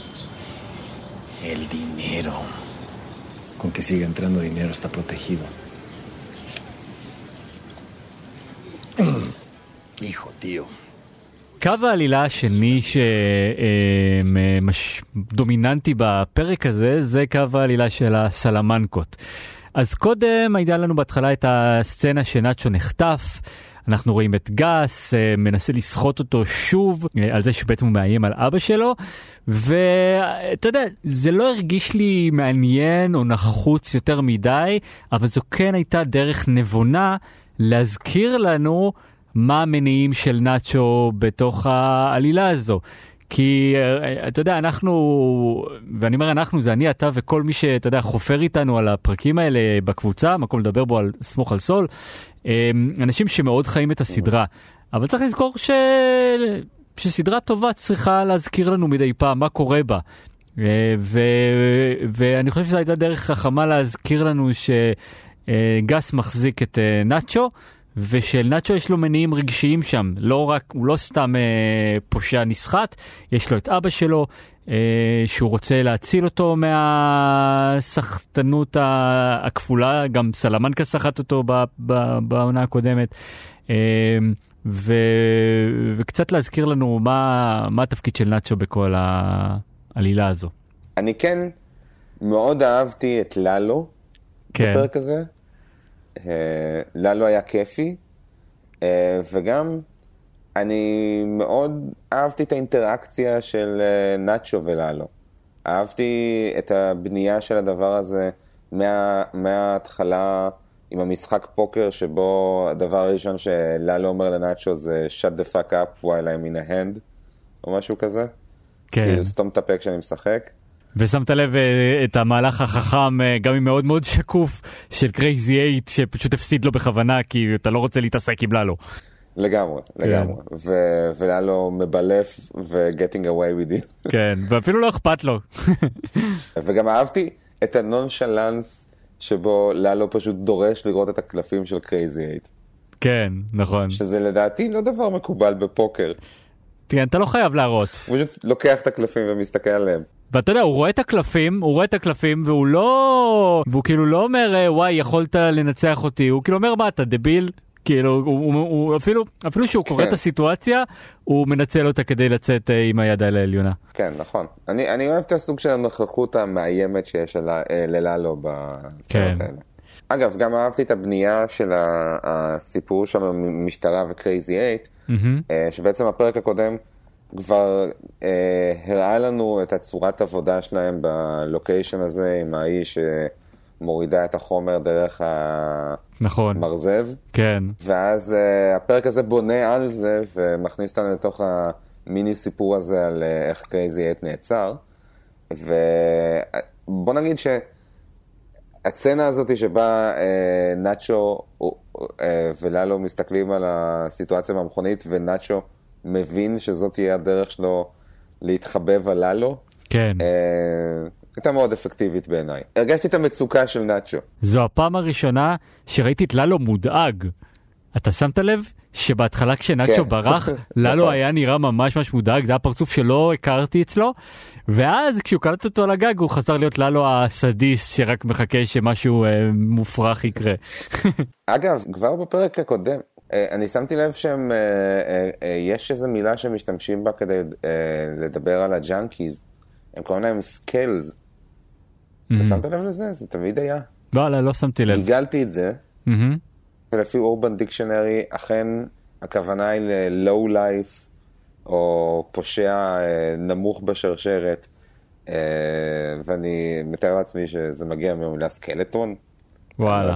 El 1.45 1.69
dinero. 1.69 2.35
Con 3.59 3.71
que 3.73 3.83
siga 3.83 4.07
entrando 4.07 4.41
dinero 4.41 4.71
está 4.71 4.89
protegido. 4.89 5.45
Hijo, 10.01 10.31
tío. 10.41 10.67
קו 11.63 11.87
העלילה 11.87 12.25
השני 12.25 12.81
שדומיננטי 14.73 15.95
בפרק 15.97 16.67
הזה 16.67 17.01
זה 17.01 17.25
קו 17.33 17.59
העלילה 17.59 17.91
של 17.91 18.15
הסלמנקות. 18.15 19.17
אז 19.75 19.95
קודם 19.95 20.57
הייתה 20.57 20.76
לנו 20.76 20.97
בהתחלה 20.97 21.33
את 21.33 21.45
הסצנה 21.49 22.25
שנאצ'ו 22.25 22.71
נחטף. 22.71 23.41
אנחנו 23.88 24.12
רואים 24.12 24.35
את 24.35 24.50
גס 24.50 25.14
אה, 25.14 25.35
מנסה 25.38 25.73
לסחוט 25.73 26.19
אותו 26.19 26.45
שוב 26.45 27.07
אה, 27.19 27.37
על 27.37 27.43
זה 27.43 27.52
שבעצם 27.52 27.87
הוא 27.87 27.95
מאיים 27.95 28.25
על 28.25 28.33
אבא 28.37 28.59
שלו 28.59 28.95
ואתה 29.49 30.69
יודע 30.69 30.83
זה 31.02 31.31
לא 31.31 31.50
הרגיש 31.50 31.95
לי 31.95 32.31
מעניין 32.31 33.14
או 33.14 33.25
נחוץ 33.25 33.95
יותר 33.95 34.21
מדי 34.21 34.79
אבל 35.12 35.26
זו 35.26 35.41
כן 35.50 35.75
הייתה 35.75 36.05
דרך 36.05 36.49
נבונה 36.49 37.17
להזכיר 37.59 38.37
לנו 38.37 38.93
מה 39.35 39.62
המניעים 39.62 40.12
של 40.12 40.38
נאצ'ו 40.41 41.12
בתוך 41.19 41.67
העלילה 41.67 42.49
הזו. 42.49 42.81
כי 43.35 43.75
אה, 43.77 44.29
אתה 44.29 44.41
יודע 44.41 44.59
אנחנו 44.59 44.93
ואני 46.01 46.17
אומר 46.17 46.31
אנחנו 46.31 46.62
זה 46.62 46.73
אני 46.73 46.91
אתה 46.91 47.11
וכל 47.12 47.43
מי 47.43 47.53
שאתה 47.53 47.89
יודע 47.89 48.01
חופר 48.01 48.41
איתנו 48.41 48.79
על 48.79 48.89
הפרקים 48.89 49.39
האלה 49.39 49.61
בקבוצה 49.85 50.37
מקום 50.37 50.61
לדבר 50.61 50.85
בו 50.85 50.99
על 50.99 51.12
סמוך 51.23 51.53
על 51.53 51.59
סול 51.59 51.87
אה, 52.47 52.71
אנשים 53.01 53.29
שמאוד 53.29 53.67
חיים 53.67 53.93
את 53.93 54.01
הסדרה 54.01 54.45
אבל 54.93 55.07
צריך 55.07 55.23
לזכור 55.23 55.55
ש... 55.57 55.71
שסדרה 56.97 57.41
טובה 57.41 57.73
צריכה 57.73 58.25
להזכיר 58.25 58.71
לנו 58.71 58.89
מדי 58.89 59.12
פעם 59.12 59.39
מה 59.39 59.49
קורה 59.49 59.83
בה. 59.83 59.99
אה, 60.59 60.65
ו... 60.99 61.21
ואני 62.12 62.51
חושב 62.51 62.65
שזו 62.65 62.77
הייתה 62.77 62.95
דרך 62.95 63.21
חכמה 63.21 63.67
להזכיר 63.67 64.25
לנו 64.25 64.51
שגס 64.55 66.12
מחזיק 66.12 66.62
את 66.62 66.79
אה, 66.79 67.05
נאצ'ו 67.05 67.51
ושלנאצ'ו 67.97 68.75
יש 68.75 68.89
לו 68.89 68.97
מניעים 68.97 69.35
רגשיים 69.35 69.83
שם, 69.83 70.15
לא 70.19 70.51
רק, 70.51 70.65
הוא 70.73 70.87
לא 70.87 70.97
סתם 70.97 71.37
אה, 71.37 71.41
פושע 72.09 72.45
נסחט, 72.45 72.97
יש 73.33 73.51
לו 73.51 73.57
את 73.57 73.69
אבא 73.69 73.89
שלו, 73.91 74.27
אה, 74.69 74.75
שהוא 75.27 75.51
רוצה 75.51 75.83
להציל 75.83 76.25
אותו 76.25 76.57
מהסחטנות 77.77 78.77
הכפולה, 79.43 80.07
גם 80.09 80.31
סלמנקה 80.35 80.85
סחט 80.85 81.19
אותו 81.19 81.43
ב- 81.47 81.65
ב- 81.87 82.19
בעונה 82.29 82.63
הקודמת. 82.63 83.15
אה, 83.71 84.19
ו... 84.67 84.95
וקצת 85.97 86.33
להזכיר 86.33 86.65
לנו 86.65 86.99
מה, 86.99 87.67
מה 87.71 87.83
התפקיד 87.83 88.17
של 88.17 88.29
נאצ'ו 88.29 88.57
בכל 88.57 88.95
העלילה 88.97 90.29
הזו. 90.29 90.49
אני 90.97 91.15
כן 91.15 91.39
מאוד 92.21 92.63
אהבתי 92.63 93.21
את 93.21 93.37
ללו 93.37 93.87
כן, 94.55 94.71
בפרק 94.71 94.97
הזה. 94.97 95.23
אה, 96.19 96.83
ללו 96.95 97.26
היה 97.26 97.42
כיפי, 97.42 97.97
אה, 98.83 99.21
וגם 99.33 99.81
אני 100.57 101.25
מאוד 101.26 101.92
אהבתי 102.12 102.42
את 102.42 102.52
האינטראקציה 102.52 103.40
של 103.40 103.81
אה, 103.81 104.16
נאצ'ו 104.16 104.64
וללו. 104.64 105.09
אהבתי 105.66 106.52
את 106.59 106.71
הבנייה 106.71 107.40
של 107.40 107.57
הדבר 107.57 107.95
הזה 107.95 108.31
מה, 108.73 109.23
מההתחלה 109.33 110.49
עם 110.90 111.00
המשחק 111.00 111.47
פוקר, 111.54 111.90
שבו 111.90 112.66
הדבר 112.71 112.97
הראשון 112.97 113.38
שללו 113.38 114.09
אומר 114.09 114.31
לנאצ'ו 114.31 114.76
זה 114.76 115.07
shut 115.21 115.40
the 115.40 115.54
fuck 115.54 115.73
up 115.73 116.04
while 116.04 116.07
I'm 116.07 116.47
in 116.47 116.66
a 116.66 116.71
hand, 116.71 116.99
או 117.64 117.76
משהו 117.76 117.99
כזה. 117.99 118.26
כן. 118.92 119.04
כאילו 119.04 119.25
סתום 119.25 119.49
את 119.49 119.59
הפה 119.59 119.78
כשאני 119.78 119.97
משחק. 119.97 120.50
ושמת 120.97 121.31
לב 121.31 121.57
אה, 121.57 122.05
את 122.05 122.17
המהלך 122.17 122.61
החכם, 122.61 123.21
אה, 123.21 123.39
גם 123.43 123.55
אם 123.55 123.65
מאוד 123.65 123.85
מאוד 123.85 124.05
שקוף, 124.05 124.63
של 124.91 125.11
קרייזי 125.11 125.59
אייט, 125.59 125.89
שפשוט 125.89 126.35
הפסיד 126.35 126.65
לו 126.65 126.73
בכוונה, 126.73 127.23
כי 127.23 127.47
אתה 127.55 127.71
לא 127.71 127.79
רוצה 127.79 128.01
להתעסק 128.01 128.43
עם 128.43 128.53
ללו. 128.53 128.77
לגמרי, 129.37 129.83
לגמרי. 129.97 130.35
ו- 130.65 131.11
וללו 131.19 131.71
מבלף 131.71 132.41
ו-getting 132.55 133.25
away 133.25 133.71
with 133.71 133.83
it. 133.83 133.87
כן, 134.13 134.39
ואפילו 134.49 134.81
לא 134.81 134.89
אכפת 134.89 135.25
לו. 135.25 135.39
וגם 136.65 136.89
אהבתי 136.89 137.31
את 137.65 137.77
ה 137.76 137.86
nonchalance 137.86 138.88
שבו 139.21 139.73
ללו 139.75 140.11
פשוט 140.11 140.37
דורש 140.37 140.87
לראות 140.87 141.09
את 141.09 141.19
הקלפים 141.19 141.67
של 141.67 141.81
קרייזי 141.81 142.27
אייט. 142.27 142.49
כן, 143.01 143.33
נכון. 143.53 143.91
שזה 143.91 144.21
לדעתי 144.21 144.69
לא 144.69 144.81
דבר 144.81 145.09
מקובל 145.09 145.55
בפוקר. 145.55 146.13
כן, 146.89 147.07
אתה 147.09 147.19
לא 147.19 147.27
חייב 147.27 147.55
להראות. 147.55 147.89
הוא 148.07 148.17
פשוט 148.17 148.45
לוקח 148.45 148.81
את 148.81 148.87
הקלפים 148.87 149.23
ומסתכל 149.29 149.71
עליהם. 149.71 150.03
ואתה 150.33 150.53
יודע, 150.53 150.61
הוא 150.61 150.75
רואה 150.75 150.91
את 150.91 150.99
הקלפים, 150.99 151.62
הוא 151.62 151.73
רואה 151.73 151.85
את 151.85 151.95
הקלפים, 151.95 152.43
והוא 152.47 152.67
לא... 152.67 153.62
והוא 153.67 153.85
כאילו 153.85 154.07
לא 154.07 154.23
אומר, 154.23 154.53
אה, 154.55 154.73
וואי, 154.73 154.93
יכולת 154.93 155.37
לנצח 155.37 156.05
אותי, 156.05 156.29
הוא 156.29 156.43
כאילו 156.45 156.57
אומר, 156.57 156.75
מה, 156.75 156.89
אתה 156.89 157.05
דביל? 157.05 157.49
כאילו, 157.85 158.11
הוא, 158.11 158.25
הוא, 158.25 158.55
הוא 158.55 158.97
אפילו, 158.97 159.25
אפילו 159.47 159.67
שהוא 159.67 159.85
קורא 159.85 160.03
כן. 160.03 160.09
את 160.09 160.12
הסיטואציה, 160.12 160.83
הוא 161.25 161.49
מנצל 161.49 161.87
אותה 161.87 162.05
כדי 162.05 162.29
לצאת 162.29 162.71
אה, 162.71 162.83
עם 162.83 162.99
היד 162.99 163.23
על 163.23 163.37
העליונה. 163.37 163.73
כן, 163.95 164.12
נכון. 164.19 164.47
אני, 164.69 164.89
אני 164.89 165.09
אוהב 165.09 165.25
את 165.27 165.33
הסוג 165.33 165.61
של 165.61 165.71
הנוכחות 165.71 166.37
המאיימת 166.37 167.07
שיש 167.07 167.37
אה, 167.37 167.62
לללו 167.89 168.37
בסצנות 168.37 169.03
כן. 169.09 169.35
האלה. 169.41 169.59
אגב, 170.09 170.37
גם 170.37 170.55
אהבתי 170.55 170.83
את 170.83 170.91
הבנייה 170.91 171.45
של 171.49 171.71
הסיפור 172.23 173.07
שם 173.07 173.23
משטרה 173.67 174.05
וקרייזי 174.11 174.59
אייט, 174.59 174.89
אה, 175.51 175.69
שבעצם 175.71 176.07
הפרק 176.07 176.37
הקודם 176.37 176.77
כבר 177.37 177.91
אה, 178.23 178.73
הראה 178.87 179.19
לנו 179.19 179.62
את 179.62 179.73
הצורת 179.73 180.21
עבודה 180.21 180.62
שלהם 180.62 181.03
בלוקיישן 181.03 182.01
הזה 182.01 182.39
עם 182.41 182.55
ההיא 182.55 182.85
שמורידה 182.85 184.25
את 184.25 184.35
החומר 184.35 184.79
דרך 184.79 185.21
נכון, 186.23 186.57
המרזב. 186.57 187.07
כן, 187.33 187.65
ואז 187.81 188.33
אה, 188.33 188.76
הפרק 188.77 189.07
הזה 189.07 189.23
בונה 189.23 189.75
על 189.75 189.87
זה 189.89 190.23
ומכניס 190.37 190.91
אותנו 190.91 191.11
לתוך 191.11 191.41
המיני 192.07 192.35
סיפור 192.35 192.77
הזה 192.77 193.07
על 193.07 193.23
אה, 193.23 193.49
איך 193.49 193.62
Crazy 193.62 194.11
8 194.11 194.23
נעצר. 194.23 194.75
ובוא 195.51 197.15
נגיד 197.15 197.37
שהסצנה 198.83 199.26
הזאת 199.27 199.57
שבה 199.57 200.12
אה, 200.14 200.19
נאצ'ו 200.77 201.39
uh, 201.62 201.67
וללו 202.61 202.99
מסתכלים 202.99 203.51
על 203.51 203.62
הסיטואציה 203.67 204.55
במכונית 204.55 205.05
ונאצ'ו 205.09 205.62
מבין 206.04 206.59
שזאת 206.59 206.92
תהיה 206.94 207.14
הדרך 207.14 207.50
שלו 207.50 207.90
להתחבב 208.42 209.09
על 209.09 209.25
ללו, 209.25 209.56
כן. 209.90 210.16
uh, 210.21 211.11
הייתה 211.37 211.52
מאוד 211.52 211.73
אפקטיבית 211.73 212.28
בעיניי. 212.28 212.62
הרגשתי 212.76 213.09
את 213.09 213.14
המצוקה 213.14 213.66
של 213.66 213.80
נאצ'ו. 213.82 214.18
זו 214.40 214.64
הפעם 214.64 214.97
הראשונה 214.97 215.56
שראיתי 215.87 216.25
את 216.25 216.35
ללו 216.35 216.59
מודאג. 216.59 217.28
אתה 217.97 218.12
שמת 218.12 218.38
לב 218.38 218.61
שבהתחלה 218.92 219.56
כשנאצ'ו 219.56 220.02
כן. 220.02 220.09
ברח, 220.09 220.49
ללו 220.76 220.94
נכון. 221.02 221.14
היה 221.14 221.23
היה 221.23 221.32
נראה 221.32 221.59
ממש 221.59 221.97
ממש 221.97 222.14
מודאג, 222.14 222.44
זה 222.44 222.52
היה 222.52 222.59
פרצוף 222.59 222.92
שלא 222.92 223.32
הכרתי 223.32 223.82
אצלו, 223.82 224.12
ואז 224.68 225.21
כשהוא 225.23 225.40
קלט 225.40 225.64
אותו 225.64 225.85
על 225.85 225.90
הגג 225.90 226.18
הוא 226.18 226.30
חזר 226.30 226.56
להיות 226.56 226.78
ללו 226.78 227.06
הסדיסט 227.06 227.97
שרק 227.97 228.25
מחכה 228.25 228.64
שמשהו 228.64 229.25
אה, 229.25 229.50
מופרך 229.52 230.25
יקרה. 230.25 230.54
אגב, 231.47 231.84
כבר 231.93 232.17
בפרק 232.17 232.58
הקודם, 232.58 232.93
אה, 232.93 232.99
אני 233.50 233.68
שמתי 233.68 233.97
לב 233.97 234.12
שהם, 234.12 234.52
אה, 234.52 234.56
אה, 234.56 235.30
אה, 235.42 235.49
יש 235.49 235.90
איזו 235.90 236.08
מילה 236.08 236.36
שמשתמשים 236.36 237.04
בה 237.04 237.12
כדי 237.12 237.40
אה, 237.64 237.71
לדבר 238.18 238.60
על 238.60 238.73
הג'אנקיז. 238.73 239.45
הם 239.95 240.02
קוראים 240.02 240.25
להם 240.25 240.42
skells. 240.43 241.17
אתה 242.26 242.45
שמת 242.49 242.64
לב 242.64 242.82
לזה? 242.82 243.12
זה 243.12 243.26
תמיד 243.26 243.58
היה. 243.58 243.80
לא, 244.14 244.28
לא, 244.28 244.40
לא 244.40 244.52
שמתי 244.52 244.84
לב. 244.84 244.97
גיגלתי 244.97 245.42
את 245.42 245.52
זה. 245.52 245.73
ולפי 246.92 247.18
Urban 247.19 247.56
Dictionary, 247.56 248.23
אכן 248.30 248.66
הכוונה 249.23 249.68
היא 249.68 249.80
ל-low 249.80 250.52
life, 250.52 251.08
או 251.66 252.25
פושע 252.32 252.75
אה, 252.75 253.34
נמוך 253.38 253.82
בשרשרת, 253.82 254.66
אה, 255.28 255.34
ואני 256.25 256.82
מתאר 256.84 257.14
לעצמי 257.14 257.47
שזה 257.47 257.86
מגיע 257.86 258.14
מהמילה 258.14 258.49
skeleton. 258.49 259.15
לא 259.78 259.84
וואלה. 259.84 260.14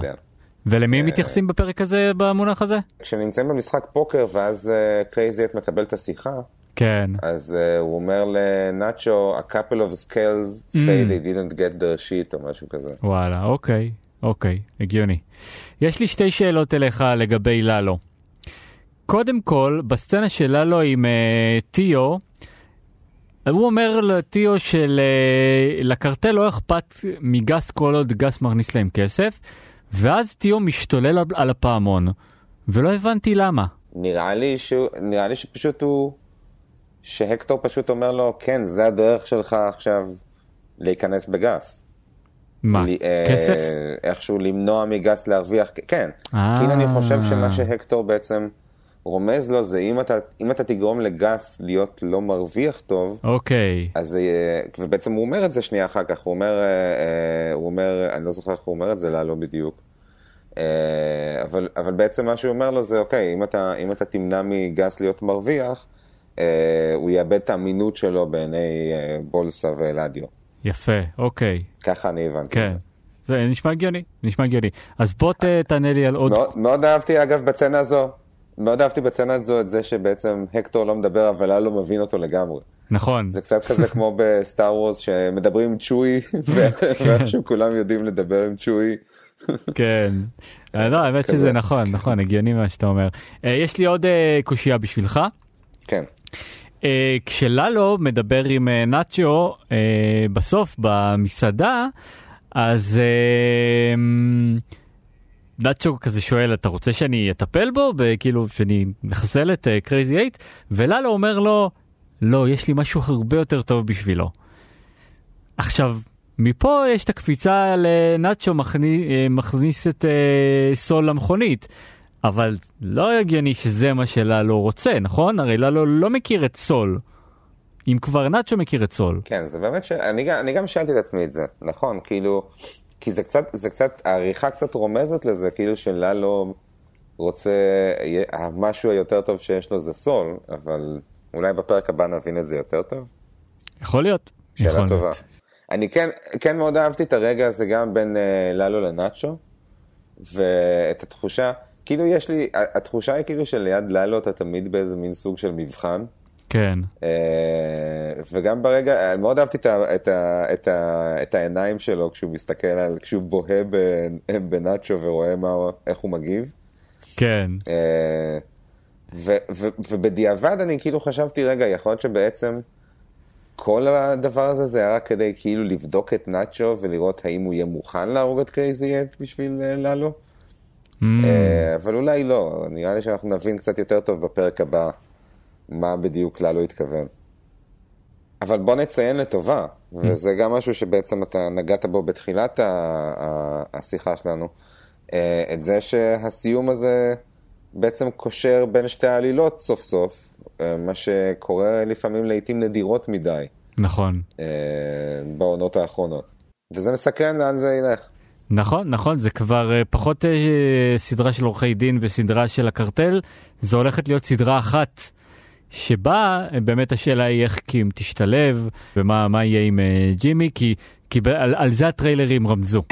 ולמי 0.66 1.00
אה, 1.00 1.07
מתייחסים 1.07 1.46
בפרק 1.46 1.81
הזה 1.81 2.12
במונח 2.16 2.62
הזה? 2.62 2.79
כשנמצאים 2.98 3.48
במשחק 3.48 3.87
פוקר 3.92 4.26
ואז 4.33 4.72
Crazy 5.11 5.45
8 5.45 5.55
מקבל 5.55 5.83
את 5.83 5.92
השיחה, 5.92 6.40
כן. 6.76 7.11
אז 7.22 7.57
אה, 7.57 7.81
הוא 7.81 7.94
אומר 7.94 8.24
לנאצ'ו, 8.24 9.38
a 9.38 9.52
couple 9.52 9.76
of 9.76 9.94
skells 10.07 10.75
say 10.74 10.76
Mm. 10.76 11.11
they 11.11 11.26
didn't 11.26 11.57
get 11.57 11.81
their 11.81 11.98
shit 12.09 12.35
או 12.35 12.50
משהו 12.50 12.68
כזה. 12.68 12.94
וואלה, 13.02 13.44
אוקיי, 13.44 13.90
אוקיי, 14.22 14.61
הגיוני. 14.81 15.18
יש 15.81 16.00
לי 16.00 16.07
שתי 16.07 16.31
שאלות 16.31 16.74
אליך 16.74 17.05
לגבי 17.16 17.62
ללו. 17.62 17.98
קודם 19.07 19.40
כל, 19.40 19.81
בסצנה 19.87 20.29
של 20.29 20.57
ללו 20.57 20.81
עם 20.81 21.05
אה, 21.05 21.09
טיו, 21.70 22.16
הוא 23.48 23.66
אומר 23.66 24.00
לטיו 24.00 24.55
שלקרטל 24.59 26.33
לא 26.33 26.48
אכפת 26.48 26.94
מגס 27.20 27.70
כל 27.70 27.94
עוד 27.94 28.12
גס 28.12 28.42
מכניס 28.42 28.74
להם 28.74 28.90
כסף, 28.94 29.40
ואז 29.92 30.35
טיו 30.37 30.61
משתולל 30.61 31.18
על- 31.35 31.51
הפעמון, 31.51 32.09
ולא 32.68 32.92
הבנתי 32.94 33.35
למה. 33.35 33.66
נראה 33.94 34.35
לי, 34.35 34.59
שהוא, 34.59 34.88
נראה 35.01 35.29
לי 35.29 35.35
שפשוט 35.37 35.83
הוא, 35.83 36.12
שהקטור 37.03 37.59
פשוט 37.62 37.90
אומר 37.90 38.12
לו, 38.12 38.37
כן, 38.40 38.64
זה 38.64 38.87
הדרך 38.87 39.27
שלך 39.27 39.53
עכשיו 39.68 40.05
להיכנס 40.79 41.27
בגס. 41.27 41.83
מה, 42.62 42.83
לי- 42.85 42.99
אה, 43.03 43.27
כסף? 43.31 43.57
איכשהו 44.05 44.38
למנוע 44.38 44.85
מגס 44.85 45.29
להרוויח, 45.29 45.70
כן. 45.88 46.11
אה. 46.35 46.55
כאילו 46.59 46.72
אני 46.72 46.85
חושב 46.94 47.22
שמה 47.22 47.53
שהקטור 47.53 48.05
בעצם 48.05 48.49
רומז 49.07 49.51
לו 49.51 49.64
זה 49.64 49.79
אם 49.79 50.01
אתה, 50.01 50.19
אם 50.40 50.51
אתה 50.51 50.64
תגרום 50.64 51.01
לגס 51.01 51.61
להיות 51.61 52.01
לא 52.03 52.21
מרוויח 52.23 52.81
טוב, 52.87 53.21
אוקיי, 53.25 53.88
אז 53.95 54.09
זה 54.09 54.21
יהיה- 54.21 54.62
ובעצם 54.79 55.12
הוא 55.12 55.23
אומר 55.23 55.45
את 55.45 55.53
זה 55.53 55.62
שנייה 55.62 55.85
אחר 55.85 56.05
כך, 56.05 56.21
הוא 56.23 56.35
אומר, 56.35 56.51
אה, 56.59 56.62
אה, 56.64 57.53
הוא 57.53 57.66
אומר, 57.66 58.09
אני 58.12 58.25
לא 58.25 58.33
זוכר 58.33 58.51
איך 58.53 58.61
הוא 58.61 58.75
אומר 58.75 58.92
את 58.92 58.99
זה, 58.99 59.11
לה 59.11 59.25
לא 59.25 59.35
בדיוק. 59.35 59.75
אה, 60.59 60.62
אבל, 61.42 61.69
אבל 61.77 61.92
בעצם 61.92 62.27
מה 62.27 62.37
שהוא 62.37 62.51
אומר 62.53 62.71
לו 62.71 62.83
זה, 62.83 62.99
אוקיי, 62.99 63.35
אם 63.35 63.42
אתה, 63.42 63.75
אם 63.75 63.92
אתה 63.92 64.05
תמנע 64.05 64.42
מגס 64.45 65.01
להיות 65.01 65.23
מרוויח, 65.23 65.87
הוא 66.95 67.11
יאבד 67.11 67.33
את 67.33 67.51
האמינות 67.51 67.97
שלו 67.97 68.27
בעיני 68.27 68.92
בולסה 69.31 69.73
ואלדיו. 69.79 70.25
יפה, 70.64 70.92
אוקיי, 71.19 71.62
ככה 71.85 72.09
אני 72.09 72.27
הבנתי 72.27 72.47
את 72.47 72.69
כן. 72.69 72.69
זה. 72.69 72.75
זה 73.35 73.47
נשמע 73.51 73.71
הגיוני, 73.71 74.03
נשמע 74.23 74.45
הגיוני. 74.45 74.71
אז 74.99 75.14
בוא 75.14 75.33
תענה 75.69 75.92
לי 75.92 76.07
על 76.07 76.14
עוד... 76.14 76.33
מאוד, 76.33 76.59
מאוד 76.59 76.85
אהבתי, 76.85 77.23
אגב, 77.23 77.45
בצנה 77.45 77.79
הזו, 77.79 78.09
מאוד 78.59 78.83
אהבתי 78.83 79.01
בצנה 79.01 79.35
הזו 79.35 79.61
את 79.61 79.69
זה 79.69 79.83
שבעצם 79.83 80.45
הקטור 80.55 80.85
לא 80.85 80.95
מדבר, 80.95 81.31
אבל 81.31 81.53
ללו 81.53 81.83
מבין 81.83 82.01
אותו 82.01 82.19
לגמרי. 82.19 82.61
נכון, 82.90 83.31
זה 83.31 83.40
קצת 83.40 83.64
כזה 83.64 83.88
כמו 83.88 84.16
בסטאר 84.16 84.75
וורס 84.75 84.97
שמדברים 84.97 85.71
עם 85.71 85.79
צ'וי, 85.79 86.21
ואיכשהו 86.49 87.45
כולם 87.45 87.77
יודעים 87.77 88.05
לדבר 88.05 88.47
עם 88.47 88.57
צ'וי. 88.57 88.97
כן. 89.75 90.12
אה, 90.75 90.88
לא, 90.88 90.97
האמת. 90.97 91.27
שזה 91.27 91.53
נכון, 91.53 91.90
נכון, 91.90 92.21
הגיוני 92.21 92.53
מה 92.53 92.69
שאתה 92.69 92.87
אומר. 92.87 93.09
אה, 93.45 93.51
יש 93.51 93.79
לי 93.79 93.85
עוד 93.85 94.07
אה, 94.07 94.40
קושייה 94.45 94.79
בשבילך. 94.79 95.21
כן. 95.87 96.05
כשללו 97.27 97.97
מדבר 98.01 98.45
עם 98.45 98.69
נאצ'ו 98.69 99.57
בסוף 100.33 100.77
במסעדה, 100.79 101.87
אז 102.55 103.01
אה, 103.03 103.95
נאצ'ו 105.59 106.01
כזה 106.01 106.21
שואל 106.21 106.55
אתה 106.55 106.69
רוצה 106.69 106.92
שאני 106.92 107.31
אטפל 107.31 107.71
בו 107.71 107.92
כאילו 108.21 108.49
שאני 108.49 108.85
נחסל 109.03 109.53
את 109.53 109.69
Crazy 109.85 110.16
אה, 110.16 110.19
8 110.19 110.31
ולאלו 110.71 111.09
אומר 111.09 111.38
לו 111.38 111.71
לא 112.23 112.49
יש 112.49 112.69
לי 112.69 112.75
משהו 112.77 113.01
הרבה 113.05 113.37
יותר 113.37 113.62
טוב 113.62 113.87
בשבילו. 113.87 114.31
עכשיו 115.57 115.97
מפה 116.38 116.85
יש 116.95 117.05
את 117.05 117.09
הקפיצה 117.09 117.75
לנאצ'ו 117.77 118.55
מכניס, 118.55 119.01
אה, 119.11 119.27
מכניס 119.31 119.87
את 119.87 120.05
אה, 120.05 120.75
סול 120.75 121.09
למכונית. 121.09 121.69
אבל 122.25 122.57
לא 122.81 123.12
הגיוני 123.12 123.55
שזה 123.55 123.92
מה 123.92 124.07
שלאלו 124.07 124.61
רוצה 124.61 125.01
נכון 125.01 125.40
הרי 125.40 125.57
לאלו 125.57 125.87
לא 125.87 126.11
מכיר 126.11 126.47
את 126.47 126.57
סול. 126.57 126.99
אם 127.88 127.99
כבר 128.03 128.29
נאצ'ו 128.29 128.57
מכיר 128.57 128.85
את 128.85 128.92
סול. 128.92 129.21
כן 129.25 129.47
זה 129.47 129.59
באמת 129.59 129.85
שאני 129.85 130.40
אני 130.40 130.53
גם 130.53 130.66
שאלתי 130.66 130.92
את 130.92 130.97
עצמי 130.97 131.25
את 131.25 131.33
זה 131.33 131.45
נכון 131.62 131.99
כאילו 132.05 132.49
כי 133.07 133.12
זה 133.12 133.23
קצת, 133.23 133.49
זה 133.53 133.71
קצת, 133.71 134.03
העריכה 134.05 134.51
קצת 134.51 134.75
רומזת 134.75 135.25
לזה, 135.25 135.51
כאילו 135.51 135.77
שללו 135.77 136.55
רוצה, 137.16 137.51
המשהו 138.33 138.90
היותר 138.90 139.23
טוב 139.23 139.40
שיש 139.40 139.71
לו 139.71 139.81
זה 139.81 139.92
סול, 139.92 140.37
אבל 140.49 141.01
אולי 141.35 141.53
בפרק 141.53 141.90
הבא 141.90 142.07
נבין 142.07 142.38
את 142.38 142.47
זה 142.47 142.57
יותר 142.57 142.83
טוב. 142.83 143.12
יכול 143.83 144.03
להיות. 144.03 144.31
שאלה 144.55 144.71
יכול 144.71 144.88
טובה. 144.88 145.03
להיות. 145.03 145.23
אני 145.71 145.88
כן, 145.88 146.09
כן 146.40 146.59
מאוד 146.59 146.77
אהבתי 146.77 147.03
את 147.03 147.12
הרגע 147.12 147.47
הזה 147.47 147.66
גם 147.66 147.95
בין 147.95 148.16
uh, 148.16 148.57
ללו 148.57 148.81
לנאצ'ו, 148.81 149.37
ואת 150.33 151.03
התחושה, 151.03 151.53
כאילו 151.85 152.07
יש 152.07 152.29
לי, 152.29 152.51
התחושה 152.55 153.14
היא 153.14 153.25
כאילו 153.25 153.47
שליד 153.47 153.85
ללו 153.88 154.19
אתה 154.19 154.33
תמיד 154.33 154.73
באיזה 154.73 154.97
מין 154.97 155.12
סוג 155.12 155.38
של 155.38 155.53
מבחן. 155.53 156.05
כן. 156.49 156.79
אה, 157.03 158.13
וגם 158.33 158.63
ברגע, 158.63 159.17
מאוד 159.19 159.39
אהבתי 159.39 159.57
את, 159.57 159.67
ה, 159.67 159.95
את, 159.95 160.09
ה, 160.09 160.53
את, 160.53 160.69
ה, 160.69 161.23
את 161.23 161.35
העיניים 161.35 161.79
שלו 161.79 162.11
כשהוא 162.13 162.33
מסתכל 162.33 162.67
על, 162.67 162.99
כשהוא 163.03 163.23
בוהה 163.23 163.61
בנאצ'ו 164.49 165.01
ורואה 165.01 165.37
מה, 165.37 165.71
איך 165.87 165.99
הוא 165.99 166.11
מגיב. 166.11 166.53
כן. 167.17 167.51
אה, 167.69 168.39
ו, 169.15 169.37
ו, 169.55 169.69
ובדיעבד 169.91 170.61
אני 170.61 170.81
כאילו 170.81 171.01
חשבתי, 171.01 171.45
רגע, 171.45 171.67
יכול 171.67 171.93
להיות 171.93 172.01
שבעצם 172.01 172.61
כל 173.57 173.87
הדבר 173.87 174.45
הזה 174.45 174.67
זה 174.67 174.79
היה 174.79 174.95
רק 174.95 175.07
כדי 175.07 175.33
כאילו 175.37 175.65
לבדוק 175.65 176.15
את 176.15 176.29
נאצ'ו 176.29 176.77
ולראות 176.81 177.25
האם 177.25 177.43
הוא 177.43 177.55
יהיה 177.55 177.65
מוכן 177.65 178.09
להרוג 178.09 178.41
את 178.41 178.51
קרייזי 178.51 179.01
אט 179.01 179.17
בשביל 179.21 179.63
אה, 179.63 179.77
ללו. 179.77 180.13
Mm, 181.01 181.05
אבל 181.77 181.95
אולי 181.95 182.25
לא, 182.25 182.67
נראה 182.71 182.95
לי 182.95 183.03
שאנחנו 183.03 183.29
נבין 183.29 183.59
קצת 183.59 183.79
יותר 183.79 184.01
טוב 184.01 184.21
בפרק 184.21 184.61
הבא. 184.61 184.91
מה 185.68 185.96
בדיוק 185.96 186.40
ללו 186.40 186.62
התכוון. 186.62 187.07
אבל 188.42 188.59
בוא 188.59 188.74
נציין 188.74 189.16
לטובה, 189.16 189.66
וזה 189.92 190.35
גם 190.35 190.52
משהו 190.52 190.74
שבעצם 190.74 191.22
אתה 191.22 191.48
נגעת 191.48 191.87
בו 191.87 192.02
בתחילת 192.02 192.61
השיחה 193.74 194.16
שלנו, 194.16 194.48
אה, 195.12 195.44
את 195.55 195.62
זה 195.62 195.81
שהסיום 195.81 196.68
הזה 196.68 197.14
בעצם 197.72 198.11
קושר 198.11 198.66
בין 198.72 198.88
שתי 198.88 199.07
העלילות 199.07 199.61
סוף 199.61 199.83
סוף, 199.83 200.29
אה, 200.61 200.76
מה 200.76 200.94
שקורה 200.94 201.85
לפעמים 201.85 202.24
לעיתים 202.24 202.61
נדירות 202.61 203.09
מדי. 203.09 203.44
נכון. 203.79 204.12
אה, 204.40 204.44
בעונות 205.38 205.76
האחרונות. 205.76 206.24
וזה 206.74 206.92
מסקרן 206.92 207.37
לאן 207.37 207.57
זה 207.57 207.74
ילך. 207.74 208.00
נכון, 208.50 208.90
נכון, 208.90 209.18
זה 209.18 209.31
כבר 209.31 209.83
פחות 209.90 210.24
סדרה 210.96 211.33
של 211.33 211.44
עורכי 211.44 211.74
דין 211.74 211.98
וסדרה 212.00 212.48
של 212.48 212.68
הקרטל, 212.68 213.20
זה 213.61 213.76
הולכת 213.76 214.09
להיות 214.09 214.24
סדרה 214.24 214.59
אחת. 214.59 215.00
שבה 215.70 216.46
באמת 216.64 216.92
השאלה 216.92 217.24
היא 217.24 217.42
איך 217.42 217.59
קים 217.59 217.88
תשתלב 217.94 218.68
ומה 218.96 219.44
יהיה 219.44 219.66
עם 219.66 219.79
uh, 219.79 220.20
ג'ימי 220.20 220.50
כי, 220.55 220.74
כי 221.11 221.20
על, 221.37 221.55
על 221.55 221.70
זה 221.70 221.88
הטריילרים 221.88 222.46
רמזו. 222.46 222.83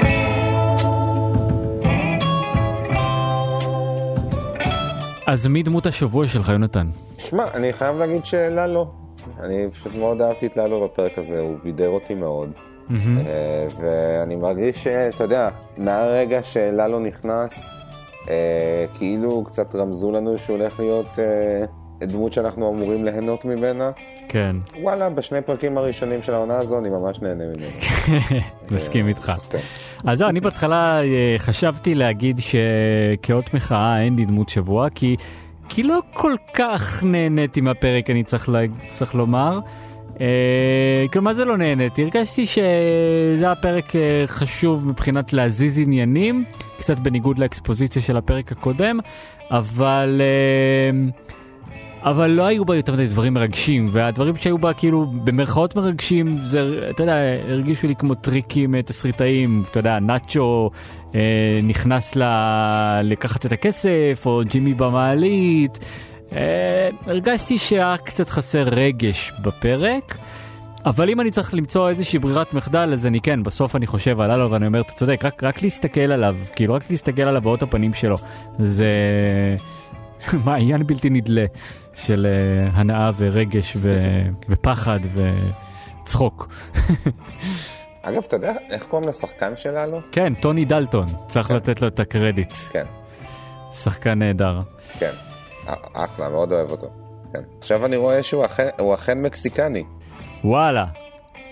אז 5.27 5.47
מי 5.47 5.63
דמות 5.63 5.85
השבוע 5.85 6.27
שלך 6.27 6.49
יונתן? 6.49 6.87
שמע, 7.17 7.43
אני 7.53 7.73
חייב 7.73 7.95
להגיד 7.95 8.25
שללו. 8.25 8.91
אני 9.39 9.67
פשוט 9.73 9.95
מאוד 9.95 10.21
אהבתי 10.21 10.45
את 10.45 10.57
ללו 10.57 10.83
בפרק 10.83 11.17
הזה, 11.17 11.39
הוא 11.39 11.57
בידר 11.63 11.89
אותי 11.89 12.13
מאוד. 12.15 12.51
Mm-hmm. 12.89 12.93
ואני 13.81 14.35
מרגיש 14.35 14.83
שאתה 14.83 15.23
יודע, 15.23 15.49
מהרגע 15.77 16.43
שללו 16.43 16.99
נכנס, 16.99 17.69
אה, 18.29 18.85
כאילו 18.93 19.43
קצת 19.43 19.75
רמזו 19.75 20.11
לנו 20.11 20.37
שהוא 20.37 20.57
הולך 20.57 20.79
להיות... 20.79 21.19
אה, 22.01 22.07
דמות 22.07 22.33
שאנחנו 22.33 22.69
אמורים 22.69 23.05
ליהנות 23.05 23.45
ממנה. 23.45 23.91
כן. 24.27 24.55
וואלה, 24.81 25.09
בשני 25.09 25.41
פרקים 25.41 25.77
הראשונים 25.77 26.21
של 26.23 26.33
העונה 26.33 26.57
הזו 26.57 26.79
אני 26.79 26.89
ממש 26.89 27.21
נהנה 27.21 27.43
ממנה. 27.43 27.69
מסכים 28.71 29.07
איתך. 29.07 29.31
כן. 29.49 29.59
אז 30.05 30.17
זהו, 30.17 30.29
אני 30.29 30.39
בהתחלה 30.39 31.03
אה, 31.03 31.35
חשבתי 31.37 31.95
להגיד 31.95 32.39
שכאות 32.39 33.53
מחאה 33.53 34.01
אין 34.01 34.15
לי 34.15 34.25
דמות 34.25 34.49
שבוע, 34.49 34.89
כי, 34.95 35.15
כי 35.69 35.83
לא 35.83 35.99
כל 36.13 36.35
כך 36.53 37.03
נהניתי 37.03 37.61
מהפרק, 37.61 38.09
אני 38.09 38.23
צריך, 38.23 38.49
לה, 38.49 38.59
צריך 38.87 39.15
לומר. 39.15 39.51
Uh, 40.15 40.17
כלומר 41.13 41.33
זה 41.33 41.45
לא 41.45 41.57
נהניתי, 41.57 42.03
הרגשתי 42.03 42.45
שזה 42.45 43.45
היה 43.45 43.55
פרק 43.55 43.85
uh, 43.89 43.97
חשוב 44.25 44.87
מבחינת 44.87 45.33
להזיז 45.33 45.79
עניינים, 45.79 46.45
קצת 46.77 46.99
בניגוד 46.99 47.39
לאקספוזיציה 47.39 48.01
של 48.01 48.17
הפרק 48.17 48.51
הקודם, 48.51 48.99
אבל... 49.51 50.21
Uh, 50.21 51.25
אבל 52.05 52.31
לא 52.31 52.45
היו 52.45 52.65
בה 52.65 52.75
יותר 52.75 52.93
מדי 52.93 53.07
דברים 53.07 53.33
מרגשים, 53.33 53.85
והדברים 53.91 54.35
שהיו 54.35 54.57
בה 54.57 54.73
כאילו 54.73 55.05
במרכאות 55.05 55.75
מרגשים, 55.75 56.37
זה, 56.37 56.89
אתה 56.89 57.03
יודע, 57.03 57.15
הרגישו 57.49 57.87
לי 57.87 57.95
כמו 57.95 58.15
טריקים 58.15 58.75
אה, 58.75 58.81
תסריטאיים, 58.81 59.63
אתה 59.71 59.79
יודע, 59.79 59.99
נאצ'ו 59.99 60.69
אה, 61.15 61.59
נכנס 61.63 62.15
ל... 62.15 62.23
לקחת 63.03 63.45
את 63.45 63.51
הכסף, 63.51 64.23
או 64.25 64.41
ג'ימי 64.49 64.73
במעלית. 64.73 65.79
אה, 66.33 66.89
הרגשתי 67.05 67.57
שהיה 67.57 67.95
קצת 67.97 68.29
חסר 68.29 68.63
רגש 68.63 69.31
בפרק. 69.41 70.17
אבל 70.85 71.09
אם 71.09 71.21
אני 71.21 71.31
צריך 71.31 71.53
למצוא 71.53 71.89
איזושהי 71.89 72.19
ברירת 72.19 72.53
מחדל 72.53 72.89
אז 72.93 73.05
אני 73.05 73.21
כן 73.21 73.43
בסוף 73.43 73.75
אני 73.75 73.87
חושב 73.87 74.21
על 74.21 74.31
הלו 74.31 74.51
ואני 74.51 74.67
אומר 74.67 74.81
אתה 74.81 74.91
צודק 74.91 75.25
רק, 75.25 75.43
רק 75.43 75.61
להסתכל 75.61 76.11
עליו 76.11 76.35
כאילו 76.55 76.73
רק 76.73 76.89
להסתכל 76.89 77.21
עליו 77.21 77.41
באות 77.41 77.63
הפנים 77.63 77.93
שלו 77.93 78.15
זה 78.59 78.87
מה 80.45 80.55
עניין 80.55 80.87
בלתי 80.87 81.09
נדלה 81.09 81.45
של 81.93 82.27
uh, 82.27 82.75
הנאה 82.75 83.11
ורגש 83.17 83.73
ו... 83.77 83.99
ופחד 84.49 84.99
וצחוק. 86.03 86.47
אגב, 88.01 88.23
אתה 88.27 88.35
יודע 88.35 88.53
איך 88.69 88.83
קוראים 88.83 89.09
לשחקן 89.09 89.57
שלנו? 89.57 89.99
כן, 90.11 90.33
טוני 90.35 90.65
דלטון, 90.65 91.05
צריך 91.27 91.47
כן. 91.47 91.55
לתת 91.55 91.81
לו 91.81 91.87
את 91.87 91.99
הקרדיט. 91.99 92.53
כן. 92.69 92.85
שחקן 93.71 94.19
נהדר. 94.19 94.61
כן, 94.99 95.11
אחלה, 95.93 96.29
מאוד 96.29 96.51
אוהב 96.51 96.71
אותו. 96.71 96.87
כן. 97.33 97.41
עכשיו 97.59 97.85
אני 97.85 97.95
רואה 97.95 98.23
שהוא 98.23 98.45
אכן, 98.45 98.67
אכן 98.93 99.21
מקסיקני. 99.21 99.83
וואלה. 100.43 100.85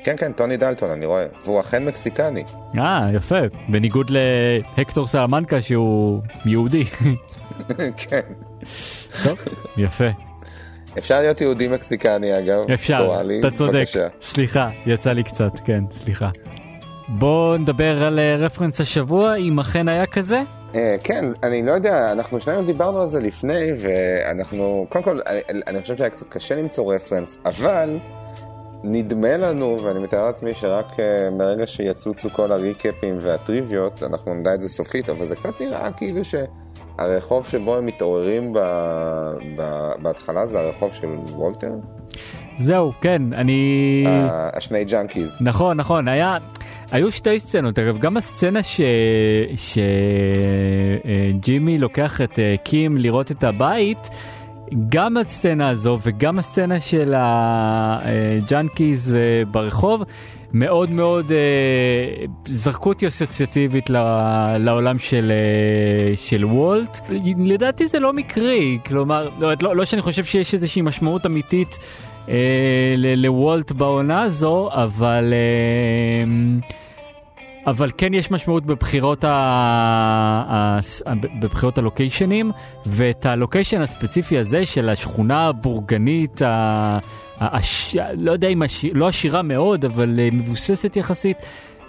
כן, 0.04 0.16
כן, 0.18 0.32
טוני 0.32 0.58
דלטון, 0.58 0.90
אני 0.90 1.06
רואה, 1.06 1.26
והוא 1.44 1.60
אכן 1.60 1.86
מקסיקני. 1.86 2.44
אה, 2.78 3.10
יפה, 3.14 3.40
בניגוד 3.70 4.10
להקטור 4.10 5.08
סלמנקה 5.08 5.62
שהוא 5.62 6.22
יהודי. 6.46 6.84
כן. 8.08 8.22
טוב, 9.24 9.40
יפה. 9.78 10.08
אפשר 10.98 11.20
להיות 11.20 11.42
יהודי 11.42 11.68
מקסיקני 11.68 12.40
אגב. 12.40 12.72
אפשר, 12.74 13.22
אתה 13.40 13.52
צודק. 13.52 13.86
סליחה, 14.22 14.70
יצא 14.86 15.12
לי 15.12 15.24
קצת, 15.24 15.52
כן, 15.66 15.84
סליחה. 15.92 16.30
בוא 17.08 17.58
נדבר 17.58 18.04
על 18.04 18.20
אה, 18.20 18.36
רפרנס 18.36 18.82
השבוע, 18.82 19.36
אם 19.36 19.60
אכן 19.60 19.88
היה 19.88 20.06
כזה. 20.06 20.42
אה, 20.72 20.76
כן, 21.04 21.26
אני 21.44 21.66
לא 21.66 21.72
יודע, 21.72 22.12
אנחנו 22.12 22.40
שנינו 22.40 22.64
דיברנו 22.64 23.02
על 23.02 23.08
זה 23.08 23.20
לפני, 23.20 23.72
ואנחנו, 23.80 24.86
קודם 24.90 25.04
כל, 25.04 25.20
אני, 25.28 25.62
אני 25.68 25.82
חושב 25.82 25.98
שהיה 25.98 26.10
קצת 26.10 26.30
קשה 26.30 26.56
למצוא 26.56 26.96
רפרנס, 26.96 27.38
אבל 27.46 28.00
נדמה 28.84 29.38
לנו, 29.38 29.78
ואני 29.84 30.00
מתאר 30.00 30.26
לעצמי 30.26 30.54
שרק 30.54 30.86
אה, 30.92 31.00
מרגע 31.32 31.68
שיצוצו 31.68 32.30
כל 32.30 32.52
הריקאפים 32.52 33.18
והטריוויות, 33.20 34.04
אנחנו 34.04 34.34
נדע 34.34 34.54
את 34.54 34.62
זה 34.62 34.70
סופית, 34.70 35.10
אבל 35.10 35.26
זה 35.26 35.36
קצת 35.36 35.62
נראה 35.62 35.90
כאילו 35.98 36.22
שהרחוב 36.98 37.48
שבו 37.48 37.76
הם 37.76 37.86
מתעוררים 37.86 38.54
ב, 38.54 38.60
ב, 39.58 39.92
בהתחלה 40.02 40.46
זה 40.46 40.60
הרחוב 40.60 40.94
של 40.94 41.08
וולטר. 41.32 41.72
זהו, 42.58 42.92
כן, 43.02 43.22
אני... 43.34 44.06
השני 44.54 44.86
ג'אנקיז. 44.86 45.36
נכון, 45.42 45.78
נכון, 45.78 46.08
היה... 46.08 46.38
היו 46.92 47.12
שתי 47.12 47.40
סצנות, 47.40 47.80
אגב, 47.80 47.98
גם 47.98 48.18
הסצנה 48.18 48.60
שג'ימי 51.44 51.78
ש... 51.78 51.82
לוקח 51.82 52.22
את 52.22 52.40
אה, 52.40 52.56
קים 52.64 52.98
לראות 52.98 53.32
את 53.32 53.44
הבית, 53.44 54.10
גם 54.90 55.18
הסצנה 55.18 55.70
הזו 55.70 55.98
וגם 56.04 56.40
הסצנה 56.40 56.80
של 56.80 57.14
הג'אנקיז 57.18 59.14
אה, 59.14 59.46
ברחוב 59.52 60.04
מאוד 60.54 60.92
מאוד 60.92 61.32
אה, 61.32 62.26
זרקו 62.46 62.90
אותי 62.90 63.08
אסוציאטיבית 63.08 63.90
לעולם 64.60 65.00
של, 65.00 65.32
אה, 65.32 66.18
של 66.18 66.46
וולט. 66.46 67.00
לדעתי 67.38 67.88
זה 67.88 68.00
לא 68.00 68.14
מקרי, 68.14 68.80
כלומר, 68.86 69.30
לא, 69.40 69.52
לא, 69.62 69.76
לא 69.76 69.86
שאני 69.86 70.02
חושב 70.02 70.24
שיש 70.24 70.54
איזושהי 70.54 70.82
משמעות 70.82 71.26
אמיתית 71.26 71.78
לוולט 72.98 73.72
בעונה 73.72 74.22
הזו, 74.22 74.70
אבל... 74.72 75.34
אבל 77.68 77.92
כן 77.98 78.14
יש 78.14 78.32
משמעות 78.32 78.66
בבחירות, 78.66 79.24
ה... 79.24 79.30
ה... 80.50 80.80
בבחירות 81.40 81.78
הלוקיישנים, 81.78 82.52
ואת 82.86 83.26
הלוקיישן 83.26 83.82
הספציפי 83.82 84.38
הזה 84.38 84.66
של 84.66 84.90
השכונה 84.90 85.48
הבורגנית, 85.48 86.42
ה... 86.42 87.00
הש... 87.40 87.96
לא 88.18 88.32
יודע 88.32 88.48
אם 88.48 88.62
הש... 88.62 88.86
לא 88.94 89.08
עשירה 89.08 89.42
מאוד, 89.42 89.86
אבל 89.86 90.20
אה, 90.20 90.30
מבוססת 90.32 90.96
יחסית, 90.96 91.38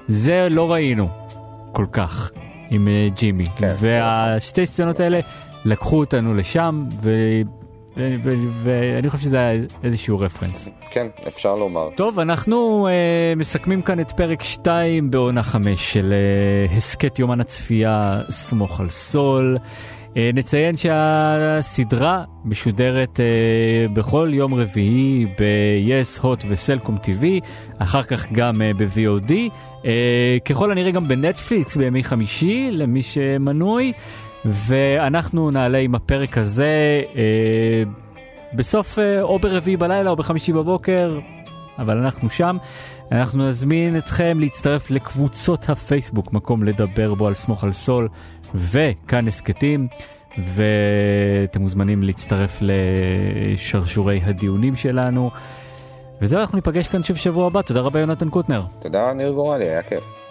זה 0.08 0.48
לא 0.50 0.72
ראינו 0.72 1.08
כל 1.72 1.86
כך 1.92 2.30
עם 2.70 2.88
אה, 2.88 3.08
ג'ימי. 3.16 3.44
כן. 3.56 3.74
והשתי 3.80 4.66
סצנות 4.66 5.00
האלה 5.00 5.20
לקחו 5.64 5.98
אותנו 5.98 6.34
לשם, 6.34 6.84
ו... 7.02 7.10
ואני 7.96 9.10
חושב 9.10 9.22
שזה 9.22 9.38
היה 9.38 9.62
איזשהו 9.84 10.18
רפרנס. 10.18 10.70
כן, 10.90 11.06
אפשר 11.28 11.56
לומר. 11.56 11.90
טוב, 11.96 12.18
אנחנו 12.18 12.88
uh, 12.88 13.38
מסכמים 13.38 13.82
כאן 13.82 14.00
את 14.00 14.12
פרק 14.12 14.42
2 14.42 15.10
בעונה 15.10 15.42
5 15.42 15.92
של 15.92 16.14
uh, 16.68 16.72
הסכת 16.72 17.18
יומן 17.18 17.40
הצפייה 17.40 18.20
סמוך 18.30 18.80
על 18.80 18.88
סול. 18.88 19.58
Uh, 19.58 20.16
נציין 20.34 20.76
שהסדרה 20.76 22.24
משודרת 22.44 23.20
uh, 23.20 23.92
בכל 23.92 24.30
יום 24.32 24.54
רביעי 24.54 25.26
ב-yes, 25.26 26.20
hot 26.22 26.44
וסלקום 26.48 26.96
TV, 26.96 27.24
אחר 27.78 28.02
כך 28.02 28.32
גם 28.32 28.52
uh, 28.54 28.78
ב-VOD, 28.78 29.30
uh, 29.30 29.86
ככל 30.44 30.70
הנראה 30.70 30.90
גם 30.90 31.08
בנטפליקס 31.08 31.76
בימי 31.76 32.04
חמישי 32.04 32.70
למי 32.72 33.02
שמנוי. 33.02 33.92
ואנחנו 34.44 35.50
נעלה 35.50 35.78
עם 35.78 35.94
הפרק 35.94 36.38
הזה 36.38 37.00
אה, 37.16 37.82
בסוף 38.54 38.98
אה, 38.98 39.22
או 39.22 39.38
ברביעי 39.38 39.76
בלילה 39.76 40.10
או 40.10 40.16
בחמישי 40.16 40.52
בבוקר, 40.52 41.18
אבל 41.78 41.98
אנחנו 41.98 42.30
שם. 42.30 42.56
אנחנו 43.12 43.48
נזמין 43.48 43.96
אתכם 43.96 44.40
להצטרף 44.40 44.90
לקבוצות 44.90 45.68
הפייסבוק, 45.68 46.32
מקום 46.32 46.64
לדבר 46.64 47.14
בו 47.14 47.26
על 47.26 47.34
סמוך 47.34 47.64
על 47.64 47.72
סול 47.72 48.08
וכאן 48.54 49.28
הסכתים. 49.28 49.88
ואתם 50.38 51.60
מוזמנים 51.60 52.02
להצטרף 52.02 52.58
לשרשורי 52.60 54.20
הדיונים 54.24 54.76
שלנו. 54.76 55.30
וזהו, 56.22 56.40
אנחנו 56.40 56.56
ניפגש 56.56 56.88
כאן 56.88 57.02
שוב 57.02 57.16
שבוע 57.16 57.46
הבא. 57.46 57.62
תודה 57.62 57.80
רבה 57.80 58.00
יונתן 58.00 58.30
קוטנר. 58.30 58.62
תודה, 58.80 59.12
ניר 59.12 59.30
גורלי, 59.30 59.64
היה 59.64 59.82
כיף. 59.82 60.23